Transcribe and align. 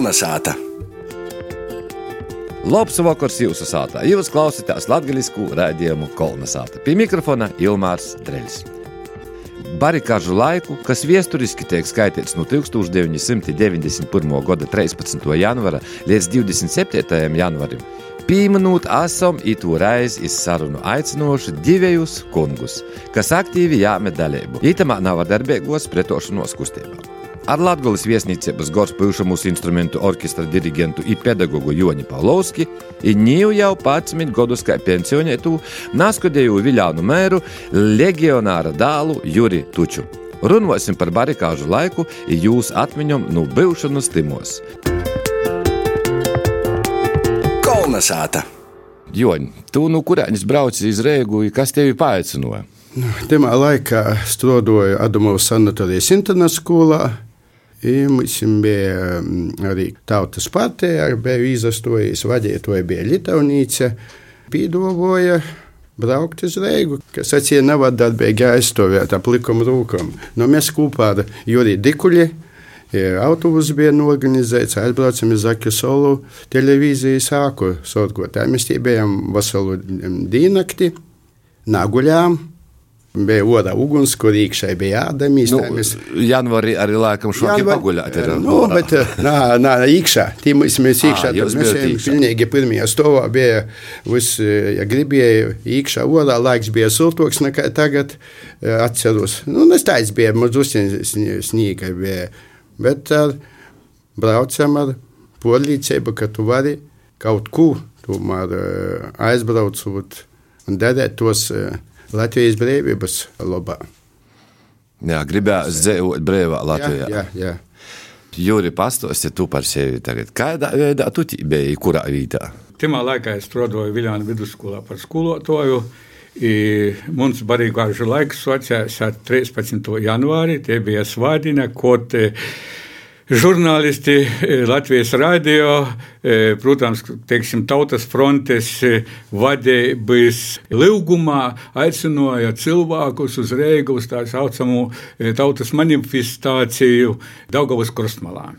Kolnesāta! 0.00 0.54
Labs 2.72 2.94
vakars 3.04 3.34
jūsu 3.42 3.66
sātā. 3.68 4.00
Jūs 4.08 4.30
klausāties 4.32 4.86
latviešu 4.88 5.50
rādījumu 5.58 6.08
kolonizāta. 6.16 6.80
Pie 6.86 6.94
mikrofona 6.96 7.50
Ilmārs 7.60 8.14
Dreļs. 8.24 8.62
Barikāžu 9.82 10.38
laiku, 10.40 10.78
kas 10.88 11.04
vēsturiski 11.04 11.68
tiek 11.68 11.84
skaitīts 11.84 12.32
no 12.38 12.48
1991. 12.48 14.40
gada 14.48 14.70
13. 14.72 15.28
janvāra 15.36 15.84
līdz 16.08 16.32
27. 16.32 17.36
janvārim, 17.36 17.84
pieminot 18.24 18.88
esam 19.04 19.36
itu 19.44 19.76
reizi 19.84 20.24
iz 20.24 20.40
sarunu 20.40 20.80
aicinoši 20.96 21.60
divējus 21.60 22.22
kungus, 22.32 22.80
kas 23.12 23.36
aktīvi 23.36 23.84
jāmet 23.84 24.16
dalību. 24.16 24.64
Itamā 24.64 24.96
nav 25.04 25.28
darbīgos 25.28 25.92
pretošanos 25.92 26.56
kustībā. 26.56 27.19
Ar 27.48 27.60
Latvijas 27.62 28.04
viesnīcības 28.04 28.68
gors 28.74 28.92
bijušo 28.98 29.24
mūsu 29.24 29.48
instrumentu 29.48 30.00
orķestra 30.04 30.44
dirigentu 30.50 31.02
un 31.06 31.16
pedagogu 31.22 31.72
Joni 31.72 32.04
Pavlovski, 32.04 32.66
un 33.00 33.24
ņēmu 33.24 33.54
jau 33.56 33.70
11 33.80 34.34
gadus 34.36 34.64
kā 34.66 34.76
pensionētu, 34.84 35.56
naskodēju 35.96 36.60
Viljānu 36.66 37.04
mēru, 37.06 37.40
legionāra 37.72 38.72
dālu 38.76 39.20
Juri 39.24 39.64
Tuču. 39.72 40.04
Runāsim 40.42 40.96
par 40.96 41.10
barikāžu 41.12 41.68
laiku 41.68 42.04
un 42.04 42.36
jūsu 42.44 42.76
atmiņām 42.76 43.28
no 43.32 43.44
bijušanas 43.48 44.08
timos. 44.12 44.58
Kolnesāta! 47.64 48.44
Joņ, 49.16 49.48
tu 49.74 49.88
no 49.90 50.04
kurienes 50.06 50.44
brauci 50.46 50.86
iz 50.86 51.00
Rēgu, 51.02 51.42
kas 51.54 51.74
tevi 51.74 51.96
paaicināja? 51.98 52.62
Nu, 52.94 53.10
Tajā 53.30 53.50
laikā 53.54 54.04
strādāju 54.26 55.00
Adamovas 55.02 55.48
sanatorijas 55.50 56.10
internātskolā. 56.14 57.29
Mums 57.80 58.42
bija 58.60 59.20
mm, 59.20 59.54
arī 59.64 59.86
tautas 60.04 60.50
partija, 60.52 61.08
bija 61.16 61.40
izastojis 61.48 62.26
vadītāja, 62.28 62.84
bija 62.84 63.06
Lietuvnīca. 63.08 63.94
Pīdavoja 64.52 65.38
braukt 66.00 66.44
uz 66.44 66.58
Reigu, 66.60 66.98
kas 67.14 67.32
acīm 67.38 67.70
nav 67.70 67.86
darbīgi 67.96 68.44
aizstāvēt 68.50 69.14
ap 69.16 69.32
likuma 69.32 69.64
rūkam. 69.64 70.12
Nu, 70.36 70.48
mēs 70.50 70.68
kopā 70.76 71.14
ar 71.14 71.24
Juriju 71.48 71.80
Dikuļu. 71.80 72.28
Autobuss 73.22 73.70
bija 73.78 73.94
norganizēts, 73.94 74.76
aizbraucam 74.82 75.30
uz 75.36 75.44
Zaķu 75.46 75.72
solu 75.72 76.14
televīziju 76.50 77.22
sāku 77.22 77.76
sorgot. 77.86 78.36
Mēs 78.50 78.66
tie 78.66 78.80
bijām 78.82 79.30
veselu 79.36 79.78
diennakti, 80.28 80.90
naguļām. 81.70 82.40
Bija 83.10 83.42
otrā 83.42 83.72
uguns, 83.74 84.12
kur 84.14 84.36
iekšā 84.38 84.68
bija 84.78 85.00
jādamīs. 85.08 85.50
Nu, 85.50 85.64
mēs... 85.74 85.96
Janvārī 86.14 86.76
arī 86.78 86.94
laikam 86.94 87.32
šoki 87.34 87.64
paguļāt. 87.66 88.18
Ir, 88.22 88.28
nu, 88.38 88.60
bet, 88.70 88.94
nā, 89.26 89.34
nā, 89.58 89.72
iekšā. 89.90 90.28
Tī 90.44 90.54
mēs, 90.54 90.76
mēs 90.84 91.02
iekšā. 91.08 91.32
Ā, 91.32 91.34
jūs 91.40 91.56
mēs 91.58 91.72
iekšā. 91.74 92.04
pilnīgi 92.06 92.46
pirmajā 92.52 92.86
stovā 92.92 93.24
bija, 93.34 93.64
vis, 94.06 94.30
ja 94.38 94.86
gribēja, 94.86 95.56
iekšā 95.66 96.06
otrā 96.06 96.38
laiks 96.38 96.70
bija 96.74 96.92
siltoks 96.94 97.42
nekā 97.42 97.66
tagad. 97.74 98.14
Atceros. 98.62 99.40
Nu, 99.50 99.66
es 99.74 99.82
tāds 99.88 100.14
bija, 100.14 100.30
mazus 100.36 100.70
snīga 101.50 101.90
bija. 101.98 102.30
Bet 102.80 103.10
ar, 103.16 103.34
braucam 104.20 104.78
ar 104.84 104.94
polīcību, 105.42 106.14
ka 106.14 106.30
tu 106.30 106.46
vari 106.46 106.78
kaut 107.20 107.50
ko 107.52 107.72
tomēr 108.06 108.56
eh, 108.56 109.06
aizbraucot 109.30 110.24
un 110.68 110.78
darīt 110.80 111.16
tos 111.20 111.48
eh, 111.54 111.74
Latvijas 112.16 112.58
brīvības 112.58 113.16
labā. 113.46 113.78
Jā, 115.00 115.20
gribēju 115.24 115.74
dzīvot 115.74 116.24
brīvā 116.26 116.60
Latvijā. 116.66 117.08
Jā, 117.08 117.24
jā. 117.38 117.52
Jūri, 118.40 118.70
pastāsti 118.74 119.32
tu 119.36 119.46
par 119.50 119.66
sevi 119.66 120.00
tagad. 120.04 120.30
Kādā 120.36 120.70
veidā 120.76 121.08
tu 121.14 121.24
biji, 121.24 121.76
kurā 121.80 122.04
vietā? 122.08 122.52
Timā 122.80 123.02
laikā 123.04 123.34
es 123.36 123.48
strādāju 123.48 123.92
Viljāna 123.92 124.24
vidusskolā 124.24 124.80
par 124.86 125.00
skolotāju. 125.00 125.82
I 126.40 126.52
mums 127.10 127.42
barīgāžu 127.44 128.06
laiks 128.06 128.44
socējās 128.46 129.00
ar 129.04 129.16
13. 129.26 129.90
janvāri. 130.04 130.60
Tie 130.64 130.78
bija 130.84 131.02
svādina, 131.04 131.66
kaut 131.74 132.14
žurnālisti 133.30 134.16
eh, 134.26 134.64
Latvijas 134.66 135.12
radio, 135.14 135.86
eh, 136.22 136.56
protams, 136.60 137.04
teiksim, 137.30 137.62
tautas 137.66 138.06
frontes 138.10 138.72
eh, 138.82 139.06
vadības 139.30 140.58
ilgumā 140.74 141.42
aicināja 141.78 142.50
cilvēkus 142.58 143.38
uz 143.44 143.54
Reigu 143.54 144.00
uz 144.00 144.10
tā 144.10 144.24
saucamo 144.26 144.90
tautas 145.38 145.70
manifestāciju 145.76 147.16
Daugavas 147.52 147.94
krustmalā. 147.94 148.50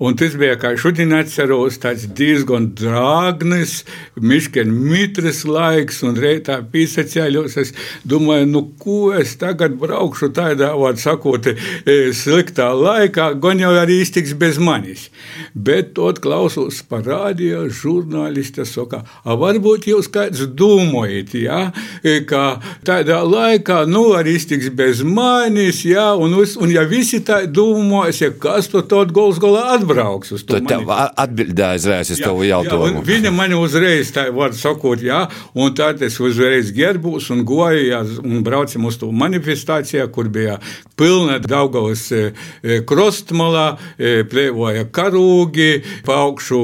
Un 0.00 0.16
tas 0.16 0.32
bija, 0.40 0.54
kā 0.60 0.72
šodien 0.80 1.12
atceros, 1.12 1.76
tāds 1.82 2.06
diezgan 2.16 2.70
drāgnis, 2.78 3.82
miškien 4.16 4.70
mitrs 4.72 5.42
laiks, 5.44 6.00
un 6.06 6.16
reitā 6.16 6.60
pīsacēļos. 6.72 7.56
Es 7.60 7.72
domāju, 8.08 8.48
nu, 8.48 8.62
ko 8.80 9.10
es 9.16 9.34
tagad 9.40 9.76
braukšu 9.80 10.30
tādā, 10.36 10.70
vārд 10.80 11.02
sakot, 11.02 11.50
e, 11.50 11.98
sliktā 12.16 12.70
laikā, 12.76 13.32
gan 13.42 13.60
jau 13.60 13.74
arī 13.76 14.00
iztiks 14.04 14.32
bez 14.40 14.60
manis. 14.60 15.08
Bet 15.54 15.92
tot 15.98 16.22
klausos 16.24 16.80
par 16.88 17.04
rādio 17.04 17.66
žurnālista 17.68 18.64
saka, 18.68 19.02
a 19.24 19.36
varbūt 19.36 19.90
jūs 19.90 20.08
kāds 20.12 20.46
domājat, 20.56 21.36
ja, 21.44 21.60
e, 22.00 22.20
ka 22.24 22.60
tādā 22.88 23.20
laikā, 23.26 23.82
nu, 23.90 24.06
arī 24.16 24.38
iztiks 24.40 24.72
bez 24.72 25.04
manis, 25.04 25.84
ja, 25.84 26.10
un, 26.16 26.38
un 26.40 26.72
ja 26.72 26.86
visi 26.88 27.20
tā 27.24 27.42
domās, 27.44 28.22
ja 28.24 28.32
kas 28.32 28.72
to 28.72 28.82
tot 28.88 29.12
gols 29.12 29.40
galā 29.42 29.69
atbrauks 29.74 30.32
uz 30.36 30.44
to 30.46 30.60
mani- 30.60 30.86
atbildēji 31.24 31.80
uzreiz 31.82 32.10
uz 32.14 32.20
tavu 32.22 32.44
Jā, 32.44 32.56
jautājumu. 32.60 33.00
un 33.00 33.06
viņa 33.06 33.32
man 33.34 33.54
uzreiz 33.58 34.12
tā 34.14 34.26
var 34.34 34.52
sakot, 34.56 35.02
jā, 35.04 35.22
un 35.54 35.74
tad 35.74 36.02
es 36.02 36.18
uzreiz 36.20 36.72
gerbos 36.76 37.30
un 37.30 37.44
goju, 37.44 37.82
jā, 37.90 38.00
un 38.24 38.42
braucam 38.46 38.84
uz 38.90 38.98
to 39.00 39.10
manifestācijā, 39.12 40.06
kur 40.12 40.28
bija 40.28 40.58
pilna 40.96 41.38
Daugavas 41.40 42.10
e, 42.12 42.32
e, 42.62 42.80
krostmalā, 42.84 43.78
e, 43.98 44.22
plēvoja 44.28 44.84
karūgi, 44.92 45.70
paukšu 46.04 46.60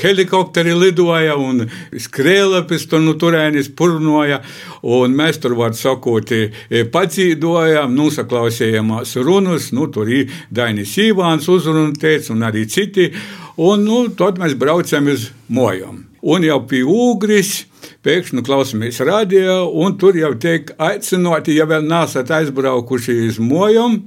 helikopteri 0.00 0.74
lidoja 0.74 1.36
un 1.38 1.64
skrēla 1.94 2.64
pēc 2.68 2.88
to 2.90 2.98
nu 3.02 3.14
turēnis 3.20 3.70
purnoja, 3.78 4.40
un 4.82 5.14
mēs 5.16 5.38
tur, 5.42 5.54
var 5.58 5.74
sakot, 5.78 6.32
pacīdojām, 6.94 7.94
nusaklausījāmās 7.96 9.14
runas, 9.24 9.70
nu, 9.76 9.86
tur 9.92 10.10
ir 10.10 10.30
Dainis 10.50 10.96
Ivāns 11.02 11.48
uzrunu 11.50 11.89
teica, 11.98 12.32
un 12.34 12.46
arī 12.46 12.66
citi, 12.70 13.10
un, 13.56 13.84
nu, 13.86 14.04
tad 14.16 14.40
mēs 14.42 14.56
braucam 14.60 15.10
uz 15.12 15.30
mojām. 15.48 16.04
Un 16.20 16.44
jau 16.44 16.58
pie 16.68 16.82
ūgris, 16.84 17.64
pēkšņi 18.04 18.44
klausāmies 18.44 19.00
radio, 19.08 19.62
un 19.82 19.96
tur 20.00 20.18
jau 20.18 20.34
tiek 20.40 20.74
aicināti, 20.76 21.56
ja 21.56 21.68
vēl 21.68 21.86
nesat 21.88 22.32
aizbraukuši 22.36 23.16
uz 23.28 23.40
mojām, 23.40 24.02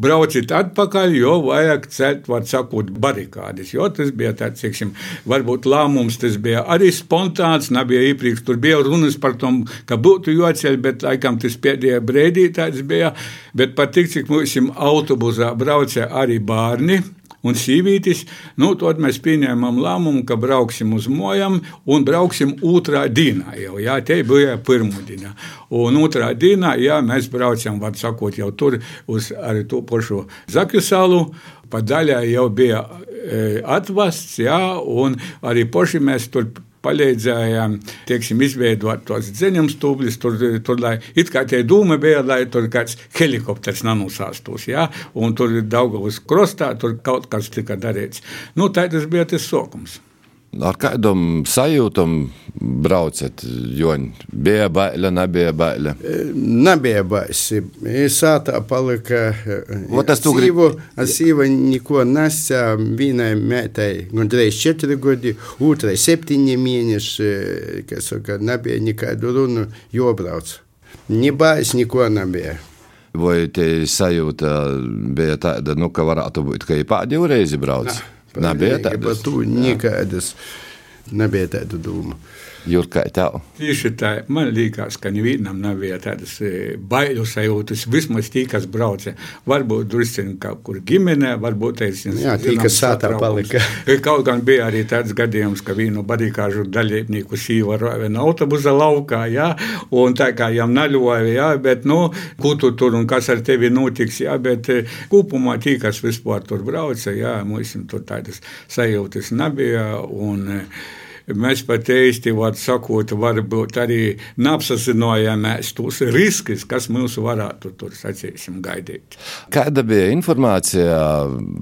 brauciet 0.00 0.52
atpakaļ, 0.54 1.14
jo 1.18 1.34
vajag 1.46 1.86
celt, 1.92 2.28
var 2.30 2.44
sakot, 2.48 2.90
barikādes. 3.00 3.72
Jo 3.74 3.88
tas 3.94 4.10
bija 4.16 4.34
tāds, 4.36 4.62
teiksim, 4.64 4.92
varbūt 5.30 5.68
lēmums, 5.70 6.18
tas 6.20 6.38
bija 6.42 6.64
arī 6.74 6.90
spontāns, 6.94 7.70
nebija 7.74 8.02
iepriekš, 8.10 8.44
tur 8.46 8.58
bija 8.62 8.82
runas 8.84 9.18
par 9.20 9.38
tom, 9.40 9.62
ka 9.88 9.98
būtu 10.00 10.34
jāceļ, 10.34 10.80
bet 10.84 11.06
laikam 11.06 11.38
tas 11.42 11.56
pēdējā 11.56 12.00
brīdī 12.04 12.48
tāds 12.56 12.82
bija, 12.86 13.14
bet 13.54 13.76
pat 13.78 13.94
tik, 13.94 14.10
cik 14.12 14.32
mums 14.32 14.56
autobusā 14.74 15.54
brauca 15.58 16.10
arī 16.22 16.40
bērni, 16.42 17.02
un 17.44 17.58
sīvītis, 17.58 18.24
nu, 18.60 18.72
tad 18.80 19.00
mēs 19.02 19.20
pieņēmām 19.24 19.80
lēmumu, 19.84 20.24
ka 20.28 20.38
brauksim 20.40 20.94
uz 20.96 21.08
mojām 21.12 21.60
un 21.84 22.06
brauksim 22.06 22.56
otrā 22.64 23.06
dienā. 23.12 23.54
Jau, 23.60 23.78
jā, 23.82 23.98
te 24.06 24.22
bija 24.26 24.56
pirmā 24.64 25.04
diena. 25.06 25.34
Un 25.74 25.98
otrā 26.00 26.32
dienā, 26.38 26.74
jā, 26.80 27.00
mēs 27.04 27.28
braucam, 27.32 27.80
var 27.82 27.96
sakot, 27.98 28.38
jau 28.40 28.50
tur 28.56 28.80
uz 29.06 29.32
to 29.68 29.82
pašu 29.86 30.24
Zakju 30.50 30.82
salu. 30.84 31.26
Pa 31.70 31.80
daļai 31.82 32.28
jau 32.28 32.44
bija 32.54 32.84
e, 32.84 33.38
atvests, 33.76 34.36
jā, 34.38 34.58
un 34.78 35.16
arī 35.42 35.64
paši 35.66 35.98
mēs 36.04 36.28
tur 36.30 36.50
palīdzējām, 36.84 37.76
teiksim, 38.08 38.42
izveidot 38.44 39.04
tos 39.08 39.32
dziļumus, 39.34 39.78
tūbļus, 39.82 40.20
tur, 40.22 40.38
tur, 40.64 40.80
lai 40.84 40.96
it 41.18 41.32
kā 41.34 41.44
tie 41.48 41.64
dūmi 41.66 41.98
bija, 42.02 42.22
lai 42.26 42.44
tur 42.52 42.68
kāds 42.72 42.98
helikopters 43.18 43.84
nanusāstos, 43.86 44.68
jā, 44.70 44.88
un 45.14 45.36
tur 45.38 45.60
Daugavas 45.64 46.20
krostā, 46.20 46.74
tur 46.78 46.98
kaut 47.04 47.30
kas 47.32 47.50
tika 47.52 47.78
darīts. 47.80 48.24
Nu, 48.58 48.70
tā 48.72 48.88
tas 48.92 49.08
bija 49.10 49.26
tas 49.34 49.46
sokums. 49.48 50.00
Ar 50.62 50.76
kādam 50.78 51.42
sajūtam 51.48 52.12
braucat, 52.84 53.42
Joņ? 53.74 54.04
Bija 54.30 54.68
baila, 54.70 55.10
nebija 55.14 55.52
baila. 55.56 55.94
Nebija 56.34 57.02
baisi. 57.08 57.62
Sātā 58.12 58.60
palika. 58.68 59.32
Ot 59.90 60.06
tas 60.06 60.22
tu 60.22 60.34
sīvu, 60.36 60.68
ar 60.96 61.10
sīvu 61.10 61.48
neko 61.50 62.04
nesā. 62.06 62.62
Vienai 62.78 63.32
mētai 63.40 63.90
gandrīz 64.12 64.60
četri 64.60 64.98
gadi, 65.00 65.34
otrai 65.64 65.96
septiņi 65.98 66.58
mēneši, 66.60 67.32
kas 67.90 68.12
saka, 68.12 68.38
nebija 68.38 68.78
nekādu 68.84 69.34
runu, 69.34 69.66
jobrauc. 69.94 70.60
Ni 71.10 71.34
bais, 71.34 71.74
neko 71.74 72.08
nebija. 72.12 72.54
Vai 73.14 73.44
te 73.54 73.84
sajūta 73.86 74.54
bija 75.14 75.38
tāda, 75.38 75.76
nu, 75.78 75.90
ka 75.94 76.06
varētu 76.06 76.42
būt, 76.48 76.66
ka 76.66 76.78
ir 76.78 76.86
pēdējo 76.90 77.28
reizi 77.30 77.60
brauc? 77.62 77.92
Nebija 78.36 78.78
Par 78.82 78.92
tādas. 78.92 79.22
to 79.22 79.30
nekādas 79.46 80.34
nebija 81.12 81.46
tādu 81.48 81.78
domu. 81.78 82.16
Jurka, 82.64 83.02
tev. 83.12 83.42
Tieši 83.58 83.90
tā, 84.00 84.10
man 84.32 84.48
liekas, 84.56 84.96
ka 85.00 85.10
nevienam 85.12 85.58
nebija 85.60 85.98
tādas 86.00 86.38
e, 86.40 86.78
bailu 86.80 87.26
sajūtas. 87.28 87.82
Vismaz 87.92 88.30
tie, 88.32 88.46
kas 88.48 88.64
brauca, 88.70 89.12
varbūt 89.48 89.90
drusku 89.92 90.24
kaut 90.40 90.62
kur 90.64 90.78
ģimenē, 90.80 91.34
varbūt 91.42 91.82
ir. 91.84 91.92
Jā, 92.22 92.38
tie, 92.40 92.54
kas 92.60 92.78
sātā 92.80 93.12
palika. 93.20 93.60
Kaut 94.04 94.24
gan 94.24 94.40
bija 94.46 94.70
arī 94.70 94.84
tāds 94.88 95.12
gadījums, 95.16 95.60
ka 95.64 95.76
vienu 95.76 96.06
barikāžu 96.08 96.64
dalībnieku 96.72 97.36
sīva 97.40 97.76
ravena 97.80 98.24
autobusa 98.24 98.72
laukā, 98.72 99.26
jā, 99.32 99.50
un 99.92 100.16
tā 100.16 100.30
kā 100.36 100.48
jām 100.54 100.72
naļoja, 100.76 101.30
jā, 101.34 101.52
bet, 101.60 101.84
nu, 101.88 102.08
ko 102.40 102.56
tu 102.60 102.72
tur 102.78 102.96
un 102.96 103.04
kas 103.10 103.28
ar 103.34 103.44
tevi 103.44 103.68
notiks, 103.72 104.24
jā, 104.24 104.40
bet 104.40 104.72
e, 104.72 104.82
kopumā 105.12 105.60
tie, 105.60 105.76
kas 105.82 106.00
vispār 106.04 106.44
tur 106.48 106.64
brauca, 106.64 107.12
jā, 107.12 107.38
mums 107.44 107.76
tur 107.90 108.04
tādas 108.08 108.40
sajūtas 108.72 109.34
nebija. 109.36 109.90
Un, 110.04 110.46
e, 110.48 111.02
Mēs 111.24 111.62
pat 111.64 111.88
īsti, 111.88 112.34
var 112.36 112.52
sakot, 112.60 113.14
varbūt 113.16 113.78
arī 113.80 114.00
neapsazinājāmies 114.44 115.70
tos 115.72 116.02
riskus, 116.12 116.66
kas 116.68 116.90
mums 116.92 117.14
varētu 117.16 117.70
tur, 117.80 117.94
sacīsim, 117.96 118.58
gaidīt. 118.64 119.16
Kāda 119.54 119.80
bija 119.88 120.10
informācija 120.12 120.98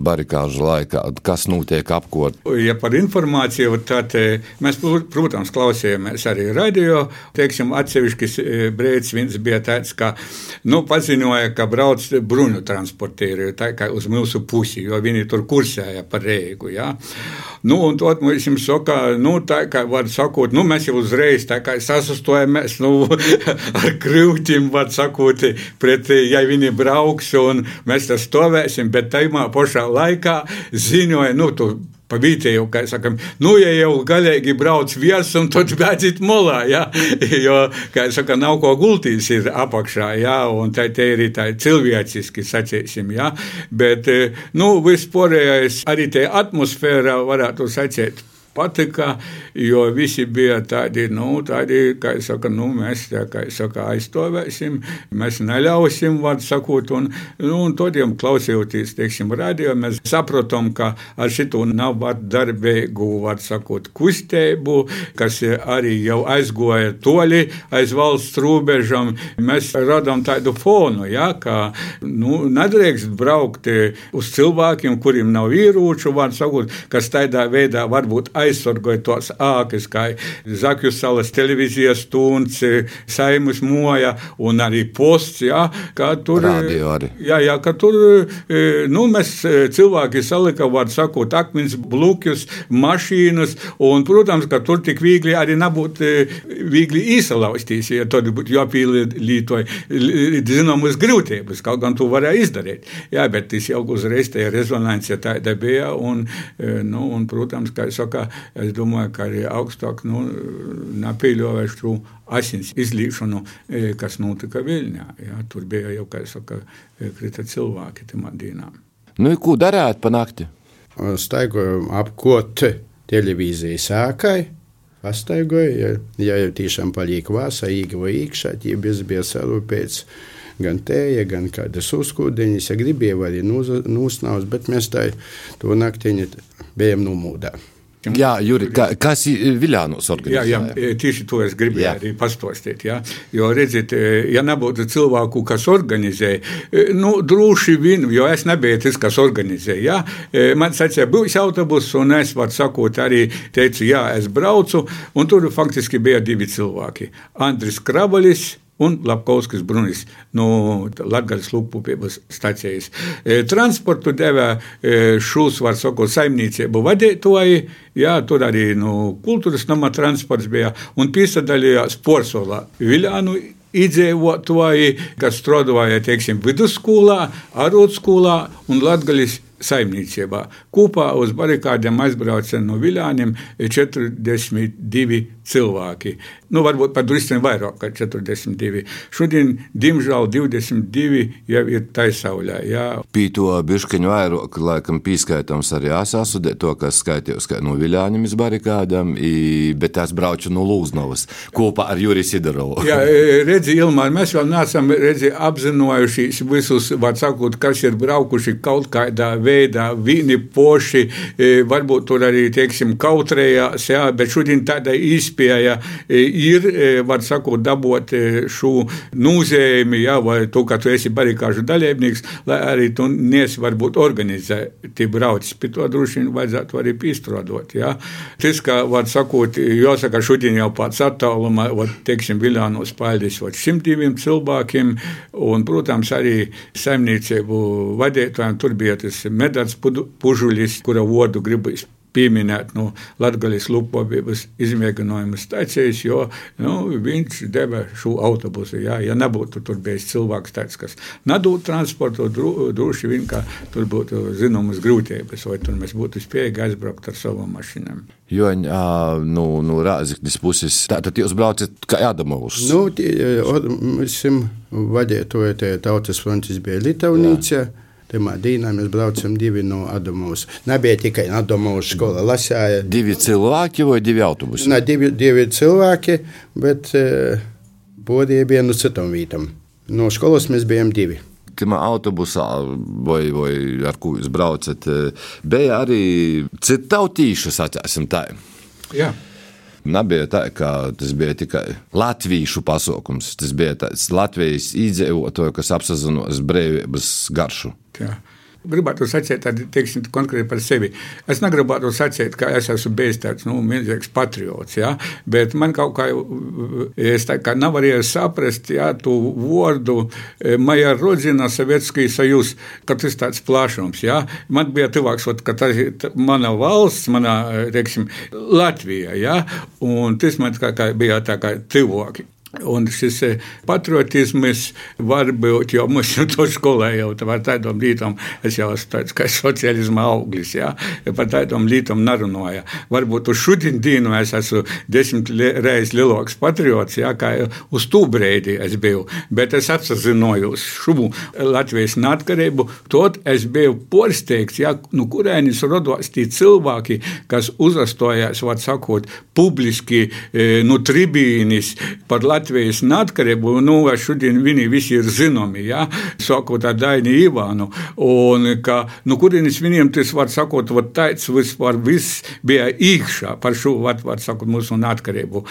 barikāžu 0.02 0.64
laikā, 0.66 1.04
kas 1.22 1.46
notiek 1.46 1.92
apkot? 1.94 2.40
Ja 2.58 2.74
par 2.74 2.96
informāciju, 2.98 3.78
tad 3.86 4.16
eh, 4.18 4.42
mēs, 4.66 4.80
protams, 5.12 5.54
klausījāmies 5.54 6.26
arī 6.32 6.48
radio. 6.56 7.04
Teiksim, 7.38 7.70
atsevišķis 7.78 8.36
eh, 8.42 8.64
brīdis 8.74 9.14
viens 9.14 9.38
bija 9.38 9.62
tāds, 9.62 9.94
ka 9.94 10.16
nu, 10.66 10.82
paziņoja, 10.90 11.54
ka 11.54 11.68
brauc 11.70 12.08
bruņu 12.18 12.64
transportēri 12.66 13.52
tā 13.54 13.70
kā 13.78 13.92
uz 13.94 14.10
mūsu 14.10 14.42
pusi, 14.42 14.82
jo 14.90 14.98
viņi 14.98 15.30
tur 15.30 15.46
kursēja 15.46 16.02
par 16.10 16.26
Reigu. 16.26 16.74
Ja? 16.74 16.90
Nu, 17.62 17.78
un 17.86 18.02
tad 18.02 18.26
mums 18.26 18.66
saka, 18.66 19.14
nu, 19.22 19.38
tā 19.46 19.51
kā 19.72 19.84
var 19.90 20.10
sakot, 20.12 20.54
nu, 20.56 20.64
mēs 20.68 20.88
jau 20.88 20.96
uzreiz 21.00 21.46
tā 21.48 21.60
kā 21.64 21.78
sasastojāmies, 21.82 22.78
nu, 22.84 22.92
ar 23.82 23.96
krūtīm, 24.02 24.70
var 24.74 24.92
sakot, 24.94 25.46
pret, 25.82 26.12
ja 26.28 26.44
viņi 26.48 26.72
brauks, 26.76 27.32
un 27.38 27.64
mēs 27.88 28.10
tas 28.10 28.28
stāvēsim, 28.28 28.92
bet 28.92 29.12
tajā 29.12 29.48
pašā 29.54 29.86
laikā 29.88 30.36
ziņoja, 30.72 31.34
nu, 31.38 31.50
tu 31.56 31.72
pa 32.12 32.18
vietēju, 32.20 32.66
kā 32.72 32.82
sakam, 32.88 33.16
nu, 33.40 33.54
ja 33.60 33.70
jau 33.72 34.02
galīgi 34.08 34.52
brauc 34.58 34.92
viesam, 35.00 35.48
tad 35.52 35.72
bēdziet 35.80 36.20
molā, 36.20 36.58
jā, 36.68 36.82
jo, 37.46 37.56
kā 37.94 38.08
saka, 38.12 38.36
nav 38.36 38.58
ko 38.60 38.74
gultīs 38.80 39.30
ir 39.32 39.48
apakšā, 39.48 40.10
jā, 40.20 40.36
un 40.52 40.74
tā 40.76 40.90
te 40.92 41.08
ir 41.14 41.24
tā 41.32 41.48
cilvēciski, 41.56 42.44
sacīsim, 42.44 43.14
jā, 43.16 43.30
bet, 43.70 44.10
nu, 44.58 44.74
vispārējais 44.84 45.86
arī 45.88 46.10
te 46.12 46.26
atmosfēra 46.28 47.16
varētu 47.28 47.70
sacīt 47.72 48.20
patika, 48.54 49.16
jo 49.54 49.84
visi 49.94 50.26
bija 50.26 50.60
tādi, 50.68 51.06
nu, 51.12 51.40
tādi, 51.46 51.94
kā 52.00 52.14
es 52.18 52.28
saku, 52.28 52.50
nu, 52.52 52.68
mēs, 52.76 53.06
tā, 53.12 53.24
kā 53.30 53.46
es 53.48 53.58
saku, 53.60 53.80
aizstāvēsim, 53.84 54.78
mēs 55.16 55.40
neļausim, 55.44 56.18
vārdu 56.22 56.44
sakot, 56.46 56.92
un, 56.96 57.08
nu, 57.40 57.52
un 57.66 57.76
todiem 57.78 58.14
klausījoties, 58.20 58.94
teiksim, 58.98 59.32
radio, 59.38 59.74
mēs 59.78 60.02
saprotam, 60.08 60.72
ka 60.76 60.92
ar 61.16 61.32
šito 61.32 61.64
nav 61.68 61.96
vārdu 62.02 62.28
darbīgu, 62.32 63.08
vārdu 63.24 63.46
sakot, 63.46 63.88
kustību, 63.96 64.76
kas 65.18 65.40
arī 65.42 65.96
jau 66.04 66.22
aizgoja 66.30 66.92
toļi 67.02 67.42
aiz 67.72 67.96
valsts 67.96 68.40
robežam, 68.42 69.14
mēs 69.40 69.72
radām 69.76 70.24
tādu 70.26 70.54
fonu, 70.56 71.06
ja, 71.08 71.32
ka, 71.40 71.72
nu, 72.04 72.42
nedrīkst 72.52 73.12
braukt 73.16 73.68
uz 74.12 74.30
cilvēkiem, 74.36 74.98
kuriem 75.02 75.32
nav 75.32 75.52
ieroču, 75.56 76.12
vārdu 76.16 76.36
sakot, 76.36 76.78
kas 76.92 77.08
tādā 77.12 77.46
veidā 77.52 77.86
varbūt 77.90 78.32
aizsargāja 78.42 79.02
tos 79.06 79.32
ākas, 79.38 79.88
kā 79.90 80.04
Zakju 80.46 80.92
salas 80.94 81.32
televīzijas 81.34 82.04
stunds, 82.06 82.60
saimas 83.10 83.62
moja 83.64 84.14
un 84.42 84.60
arī 84.62 84.84
posts, 84.94 85.42
jā, 85.46 85.64
kā 85.98 86.12
tur. 86.24 86.42
Radio 86.44 86.92
arī. 86.96 87.12
Jā, 87.22 87.38
jā, 87.44 87.56
ka 87.62 87.74
tur, 87.78 87.96
nu, 88.92 89.06
mēs 89.12 89.34
cilvēki 89.76 90.22
salika, 90.26 90.68
var 90.70 90.90
sakot, 90.92 91.34
akmens 91.38 91.76
blukjus, 91.76 92.46
mašīnas, 92.72 93.56
un, 93.82 94.04
protams, 94.08 94.48
ka 94.50 94.62
tur 94.64 94.82
tik 94.84 95.02
viegli 95.04 95.36
arī 95.38 95.56
nebūtu 95.60 96.12
viegli 96.72 97.04
īsalaustīs, 97.16 97.92
ja 97.94 98.06
tad 98.10 98.28
būtu 98.34 98.56
jāpīlītoja 98.56 99.64
zināmas 100.48 100.98
grūtības, 101.00 101.62
kaut 101.64 101.82
gan 101.82 101.96
to 101.98 102.08
varēja 102.12 102.46
izdarīt. 102.46 102.88
Jā, 103.12 103.26
bet 103.32 103.50
tas 103.52 103.68
jau 103.70 103.82
uzreiz 103.94 104.30
tā 104.32 104.48
rezonance 104.52 105.16
tāda 105.22 105.54
bija, 105.58 105.92
un, 105.94 106.24
nu, 106.58 107.08
un, 107.16 107.26
protams, 107.30 107.72
kā 107.74 107.88
es 107.90 107.98
saku, 108.00 108.24
es 108.54 108.72
domāju, 108.76 109.10
ka 109.16 109.26
arī 109.28 109.44
augstāk 109.48 110.04
nu, 110.08 110.24
nepieļaujuši 111.02 111.78
šo 111.80 111.96
asins 112.32 112.72
izlīšanu, 112.78 113.42
kas 114.00 114.18
notika 114.22 114.62
Viļņā. 114.64 115.06
Jā, 115.26 115.42
tur 115.52 115.66
bija 115.68 115.92
jau, 115.96 116.06
kā 116.10 116.22
es 116.24 116.34
saku, 116.36 116.62
krita 117.18 117.44
cilvēki 117.44 118.08
tamā 118.12 118.32
dīnā. 118.36 118.70
Nu, 119.20 119.34
ko 119.36 119.58
darāt 119.60 120.00
pa 120.00 120.12
nakti? 120.12 120.48
Staigājām 120.96 121.90
apkot 122.00 122.64
televīziju 123.12 123.80
sākai. 123.80 124.38
Pastaigoja, 125.02 125.70
ja, 125.74 125.88
ja 126.22 126.36
jau 126.38 126.52
tiešām 126.54 126.92
palika 126.94 127.34
vāsa, 127.34 127.66
īga 127.66 127.98
iekšā, 128.06 128.54
tie 128.62 128.76
bez 128.78 129.00
bija 129.02 129.24
sarūpēts 129.26 130.04
gan 130.62 130.78
tēja, 130.86 131.24
gan 131.26 131.48
kādas 131.50 131.88
uzkūdeņas. 131.96 132.68
Ja 132.70 132.76
gribēja, 132.78 133.16
arī 133.26 133.42
nūsnaus, 133.42 134.46
bet 134.46 134.70
mēs 134.70 134.92
tā 134.94 135.08
to 135.58 135.74
naktiņu 135.74 136.28
bijām 136.78 137.02
numūdā. 137.02 137.50
Jā, 138.02 138.32
Juri, 138.42 138.66
ka, 138.74 138.88
kas 138.98 139.20
ir 139.30 139.58
Viljānos 139.62 140.08
organizēts? 140.10 140.48
Jā, 140.50 140.60
jā, 140.74 140.94
tieši 140.98 141.26
to 141.30 141.38
es 141.44 141.52
gribēju 141.58 141.84
jā. 141.84 141.92
arī 142.00 142.10
pastostīt. 142.18 142.82
Jā. 142.88 142.96
Jo, 143.30 143.52
redziet, 143.54 143.94
ja 144.32 144.42
nebūtu 144.42 144.88
cilvēku, 144.90 145.44
kas 145.46 145.68
organizē, 145.70 146.32
nu, 146.98 147.14
droši 147.22 147.76
vien, 147.78 148.08
jo 148.10 148.26
es 148.26 148.42
nebiju 148.48 148.80
tas, 148.82 148.98
kas 148.98 149.20
organizē. 149.22 149.76
Jā. 149.78 150.00
Man 150.58 150.74
sacīja, 150.74 151.06
būs 151.12 151.38
autobus, 151.38 151.92
un 151.98 152.16
es 152.18 152.34
varu 152.34 152.54
sakot 152.54 152.98
arī 153.04 153.28
teicu, 153.54 153.86
jā, 153.86 154.08
es 154.18 154.26
braucu, 154.26 154.82
un 155.14 155.30
tur 155.30 155.46
faktiski 155.54 156.02
bija 156.02 156.18
divi 156.24 156.50
cilvēki. 156.50 157.12
Andris 157.46 157.78
Kravalis 157.86 158.48
un 158.82 158.98
Lapkovskis 159.06 159.62
Brunis 159.66 160.04
no 160.36 160.88
Latvijas 160.98 161.52
Lūpupības 161.54 162.18
stācijas. 162.32 162.90
Transportu 163.50 164.14
deva 164.16 164.56
šūs, 164.82 165.62
var 165.64 165.78
sakot, 165.78 166.10
saimniecību 166.12 166.84
vadītāji, 166.88 167.64
jā, 168.02 168.18
tur 168.28 168.44
arī 168.46 168.72
no 168.78 169.14
kultūras 169.24 169.68
nama 169.70 169.92
transports 169.94 170.50
bija, 170.52 170.74
un 170.96 171.12
piesadalījās 171.14 171.98
Porsolā 172.04 172.64
Viljānu 172.82 173.38
iedzīvotāji, 173.72 174.96
kas 175.20 175.40
strādāja, 175.40 176.02
vidusskolā, 176.44 177.30
arotskolā 177.54 178.36
un 178.68 178.82
Latvijas 178.84 179.40
saimniecībā. 179.64 180.44
Kopā 180.74 181.12
uz 181.18 181.34
barikādiem 181.36 182.00
aizbrauca 182.04 182.60
no 182.62 182.78
Viljāniem 182.82 183.34
42 183.58 185.22
cilvēki. 185.46 186.16
Nu, 186.52 186.62
varbūt 186.66 186.92
pat 186.94 187.06
drusku 187.08 187.38
vairāk 187.42 187.78
kā 187.80 187.90
42. 187.96 188.84
Šodien, 189.14 189.54
diemžēl, 189.72 190.28
22 190.32 191.22
jau 191.50 191.62
ir 191.72 191.86
taisaulē. 191.96 192.60
Jā. 192.68 192.86
Pīto 193.14 193.48
bišķiņu 193.66 194.12
vairāk, 194.12 194.58
laikam, 194.60 195.00
pīskaitams 195.04 195.72
arī 195.78 195.92
asasudē 195.96 196.54
to, 196.60 196.74
kas 196.78 197.00
skaitījos 197.02 197.48
kā 197.50 197.62
no 197.64 197.74
Viljāņiem 197.80 198.26
iz 198.28 198.36
barikādām, 198.38 199.14
i, 199.16 199.72
bet 199.78 199.98
es 200.02 200.12
braucu 200.16 200.52
no 200.52 200.66
Lūznovas 200.68 201.26
kopā 201.56 201.88
ar 201.94 202.00
Juri 202.02 202.24
Sidorovu. 202.26 202.84
Jā, 202.86 203.00
redzi, 203.48 203.78
Ilmār, 203.80 204.12
mēs 204.14 204.34
vēl 204.36 204.50
neesam 204.52 204.92
redzi, 204.92 205.32
apzinojušies 205.32 206.42
visus, 206.52 206.92
var 207.00 207.16
sakot, 207.18 207.56
kas 207.62 207.82
ir 207.86 207.96
braukuši 207.98 208.58
kaut 208.62 208.90
kādā 208.92 209.32
veidā, 209.40 209.51
viņi 210.06 210.38
poši, 210.54 211.02
varbūt 211.68 212.06
tur 212.08 212.26
arī, 212.26 212.46
teiksim, 212.54 212.96
kautrējās, 213.00 213.88
jā, 213.92 214.04
bet 214.16 214.32
šodien 214.32 214.64
tāda 214.68 214.94
izpēja 214.94 215.78
ir, 216.08 216.68
var 217.08 217.24
sakot, 217.24 217.62
dabot 217.62 218.12
šo 218.52 218.86
nūzējumu, 219.14 220.00
jā, 220.02 220.18
vai 220.24 220.38
to, 220.52 220.64
ka 220.68 220.78
tu 220.82 220.92
esi 220.92 221.12
barikāžu 221.14 221.64
dalībnieks, 221.66 222.24
lai 222.48 222.60
arī 222.72 222.90
tu 222.96 223.08
niesi 223.10 223.62
varbūt 223.62 223.98
organizēti 224.00 225.08
braucis, 225.12 225.56
pie 225.58 225.72
to 225.74 225.88
droši 225.92 226.20
vien 226.20 226.32
vajadzētu 226.34 226.80
arī 226.80 226.96
pīstrodot, 226.98 227.74
jā. 227.78 227.94
Tas, 228.42 228.60
ka, 228.64 228.82
var 228.88 229.08
sakot, 229.10 229.58
jāsaka, 229.58 230.22
šodien 230.24 230.58
jau 230.60 230.70
pats 230.76 231.02
attālumā, 231.04 231.68
var, 231.76 231.92
teiksim, 232.06 232.40
Viljānos 232.42 232.94
paļdis, 232.98 233.40
var 233.44 233.56
102 233.56 234.12
cilvēkiem, 234.22 234.94
un, 235.46 235.66
protams, 235.68 236.12
arī 236.16 236.36
saimniecību 236.78 237.62
vadītājiem 238.00 238.58
tur 238.60 238.76
bija 238.78 238.96
tas 239.00 239.22
medāts 239.42 239.78
pužuļis, 239.82 240.80
kura 240.86 241.04
vodu 241.06 241.42
gribas 241.44 241.86
pieminēt 242.12 242.72
no 242.76 242.90
Latvijas 243.22 243.68
lupobības 243.72 244.46
izmēģinājuma 244.62 245.38
stācijas, 245.40 246.02
jo 246.04 246.26
nu, 246.62 246.74
viņš 247.02 247.42
deva 247.52 247.84
šo 247.98 248.16
autobusu. 248.24 248.80
Jā. 248.82 249.00
Ja 249.02 249.16
nebūtu 249.18 249.62
tur 249.64 249.80
bijis 249.82 250.10
cilvēks 250.12 250.56
tāds, 250.56 250.78
kas 250.80 250.96
nedod 251.28 251.64
transportu, 251.66 252.28
dro, 252.32 252.70
droši 252.76 253.10
vien, 253.10 253.26
ka 253.30 253.42
tur 253.74 253.88
būtu 253.90 254.32
zināmas 254.38 254.82
grūtības, 254.84 255.46
vai 255.48 255.60
tur 255.62 255.78
mēs 255.80 255.96
būtu 255.98 256.22
spējīgi 256.22 256.66
aizbraukt 256.68 257.10
ar 257.12 257.18
savām 257.18 257.56
mašīnām. 257.58 258.04
Jo 258.32 258.48
nu, 258.56 259.46
nu, 259.64 259.82
Rāzaknis 259.84 260.38
puses, 260.40 260.76
tātad 260.88 261.18
jūs 261.20 261.34
braucat 261.36 261.84
kā 261.88 262.00
Adamovs? 262.08 262.62
Nu, 262.70 262.86
mēs 262.88 264.16
esam 264.16 264.46
vadītāji, 264.72 265.58
tie 265.60 265.76
tautas 265.84 266.20
frontis 266.22 266.60
bija 266.64 266.80
Lietuvnīca. 266.80 267.66
Pirmā 268.12 268.36
dienā 268.42 268.74
mēs 268.76 268.90
braucam 268.92 269.34
divi 269.40 269.64
no 269.64 269.86
Adamovas. 269.88 270.44
Nebija 270.68 271.00
tikai 271.06 271.26
Adamovas 271.32 271.94
skola, 271.94 272.20
lasīja. 272.28 272.82
Divi 272.84 273.16
cilvēki 273.16 273.88
vai 273.88 273.98
divi 274.04 274.24
autobusi? 274.24 274.68
Nē, 274.68 274.82
divi, 274.84 275.10
divi 275.16 275.48
cilvēki, 275.52 276.18
bet 276.60 276.92
uh, 276.98 277.42
bodīja 277.96 278.48
bija 278.48 278.64
no 278.66 278.76
citām 278.76 279.12
vietām. 279.16 279.48
No 279.92 280.12
skolas 280.12 280.50
mēs 280.52 280.68
bijām 280.68 280.92
divi 280.94 281.20
tajā 281.52 281.78
autobusā, 281.78 282.46
vai, 283.06 283.30
vai 283.30 283.52
ar 283.86 283.98
ko 284.00 284.16
jūs 284.16 284.30
braucat, 284.32 284.86
bija 285.44 285.82
arī 285.82 286.46
citu 286.60 286.88
tautīšu, 286.88 287.52
sacīsim 287.52 288.08
tā. 288.08 288.26
Jā. 288.96 289.12
Nebija 289.84 290.28
tā, 290.30 290.44
ka 290.54 290.92
tas 290.98 291.10
bija 291.18 291.34
tikai 291.42 291.64
latviešu 291.96 292.62
pasākums. 292.66 293.32
Tas 293.40 293.54
bija 293.56 293.74
tāds 293.86 294.06
Latvijas 294.14 294.70
iedzīvotāju, 294.78 295.54
kas 295.56 295.72
apzinos 295.74 296.42
brīvības 296.46 297.08
garšu. 297.34 297.74
Jā 297.98 298.14
gribētu 298.68 299.06
sacīt 299.10 299.42
tādu 299.44 299.66
teiksim, 299.72 300.04
konkrēti 300.14 300.48
par 300.50 300.60
sevi. 300.62 300.92
Es 301.30 301.42
negribētu 301.42 301.92
sacīt, 301.94 302.36
ka 302.38 302.50
es 302.56 302.70
esmu 302.72 302.94
bijis 302.98 303.20
tāds 303.22 303.46
nu, 303.48 303.58
milzīgs 303.66 304.10
patriots, 304.14 304.76
ja? 304.78 304.94
bet 305.26 305.56
man 305.58 305.74
kaut 305.76 305.94
kā, 305.98 306.08
es 306.96 307.26
tā 307.28 307.38
kā 307.42 307.54
nevarēju 307.58 308.02
saprast, 308.06 308.70
ja, 308.74 308.92
tu 308.98 309.14
vārdu 309.36 309.98
Maja 310.62 310.94
Rodzina 310.98 311.48
Sovietskij 311.52 312.10
Sajūs, 312.12 312.54
ka 312.88 312.96
tas 313.00 313.18
tāds 313.18 313.42
plašums, 313.46 314.02
ja? 314.06 314.22
Man 314.52 314.72
bija 314.74 314.90
tuvāks, 314.92 315.28
ka 315.44 315.56
tā 315.58 315.72
ir 315.74 315.94
mana 316.18 316.52
valsts, 316.58 317.08
mana, 317.12 317.38
teiksim, 317.74 318.08
Latvija, 318.32 319.16
ja? 319.18 319.40
un 319.82 320.18
tas 320.22 320.38
man 320.42 320.54
kā, 320.58 320.74
kā 320.76 320.92
bija 320.96 321.22
tā 321.24 321.38
kā 321.42 321.56
tuvāki. 321.72 322.31
Un 322.60 322.84
šis 322.92 323.22
eh, 323.24 323.38
patriotisms 323.64 324.66
var 325.00 325.30
būt, 325.32 325.72
jo 325.72 325.86
mums 325.88 326.10
jau 326.18 326.26
to 326.34 326.44
skolē 326.52 326.90
jau 326.98 327.12
par 327.24 327.40
tādām 327.40 327.78
lietām, 327.80 328.18
es 328.44 328.58
jau 328.58 328.68
esmu 328.74 328.90
tāds 328.92 329.14
kā 329.16 329.24
sociālisma 329.24 330.04
auglis, 330.04 330.52
jā, 330.58 330.74
par 331.16 331.30
tādām 331.32 331.64
lietām 331.70 332.02
nerunāju. 332.04 332.60
Varbūt 332.92 333.30
uz 333.32 333.40
šodien 333.40 333.78
dienu 333.80 334.12
es 334.18 334.34
esmu 334.36 334.66
desmit 334.92 335.32
reizes 335.32 335.94
lielāks 335.96 336.36
patriots, 336.36 336.98
jā, 337.00 337.14
kā 337.16 337.30
uz 337.72 337.86
tū 337.88 338.02
brīdi 338.12 338.58
es 338.60 338.76
biju, 338.76 339.06
bet 339.32 339.56
es 339.56 339.70
apzinājos 339.72 340.66
šo 340.84 341.08
Latvijas 341.40 341.96
neatkarību, 341.96 342.68
tot 342.92 343.16
es 343.24 343.48
biju 343.48 343.78
porsteigts, 343.88 344.60
jā, 344.60 344.74
nu 344.92 345.08
kurēnis 345.08 345.64
rodos 345.64 346.12
tie 346.12 346.26
cilvēki, 346.28 347.00
kas 347.32 347.48
uzastojās, 347.56 348.44
var 348.44 348.60
sakot, 348.60 349.08
publiski, 349.32 350.04
eh, 350.36 350.60
nu 350.68 350.82
tribīnis 350.84 351.72
par 352.12 352.20
Latvijas 352.20 352.41
Latvijas 352.42 352.80
neatkarību, 352.82 353.60
nu, 353.62 353.76
šodien 353.94 354.40
viņi 354.42 354.64
visi 354.72 354.96
ir 354.98 355.06
zināmi, 355.06 355.62
ja, 355.68 355.84
sakot 356.18 356.64
ar 356.66 356.74
Daini 356.74 357.12
Ivānu, 357.22 357.68
un 358.02 358.48
ka, 358.64 358.80
nu, 359.06 359.14
kurienes 359.20 359.60
viņiem 359.62 359.92
tas 359.94 360.10
var 360.16 360.30
sakot, 360.32 360.72
vat 360.74 360.88
tāds 360.96 361.28
vispār 361.30 361.78
viss 361.78 362.24
bija 362.42 362.66
īkšā 362.72 363.36
par 363.42 363.54
šo, 363.54 363.76
var, 363.84 364.00
var 364.02 364.18
sakot, 364.22 364.50
mūsu 364.50 364.74
neatkarību. 364.80 365.44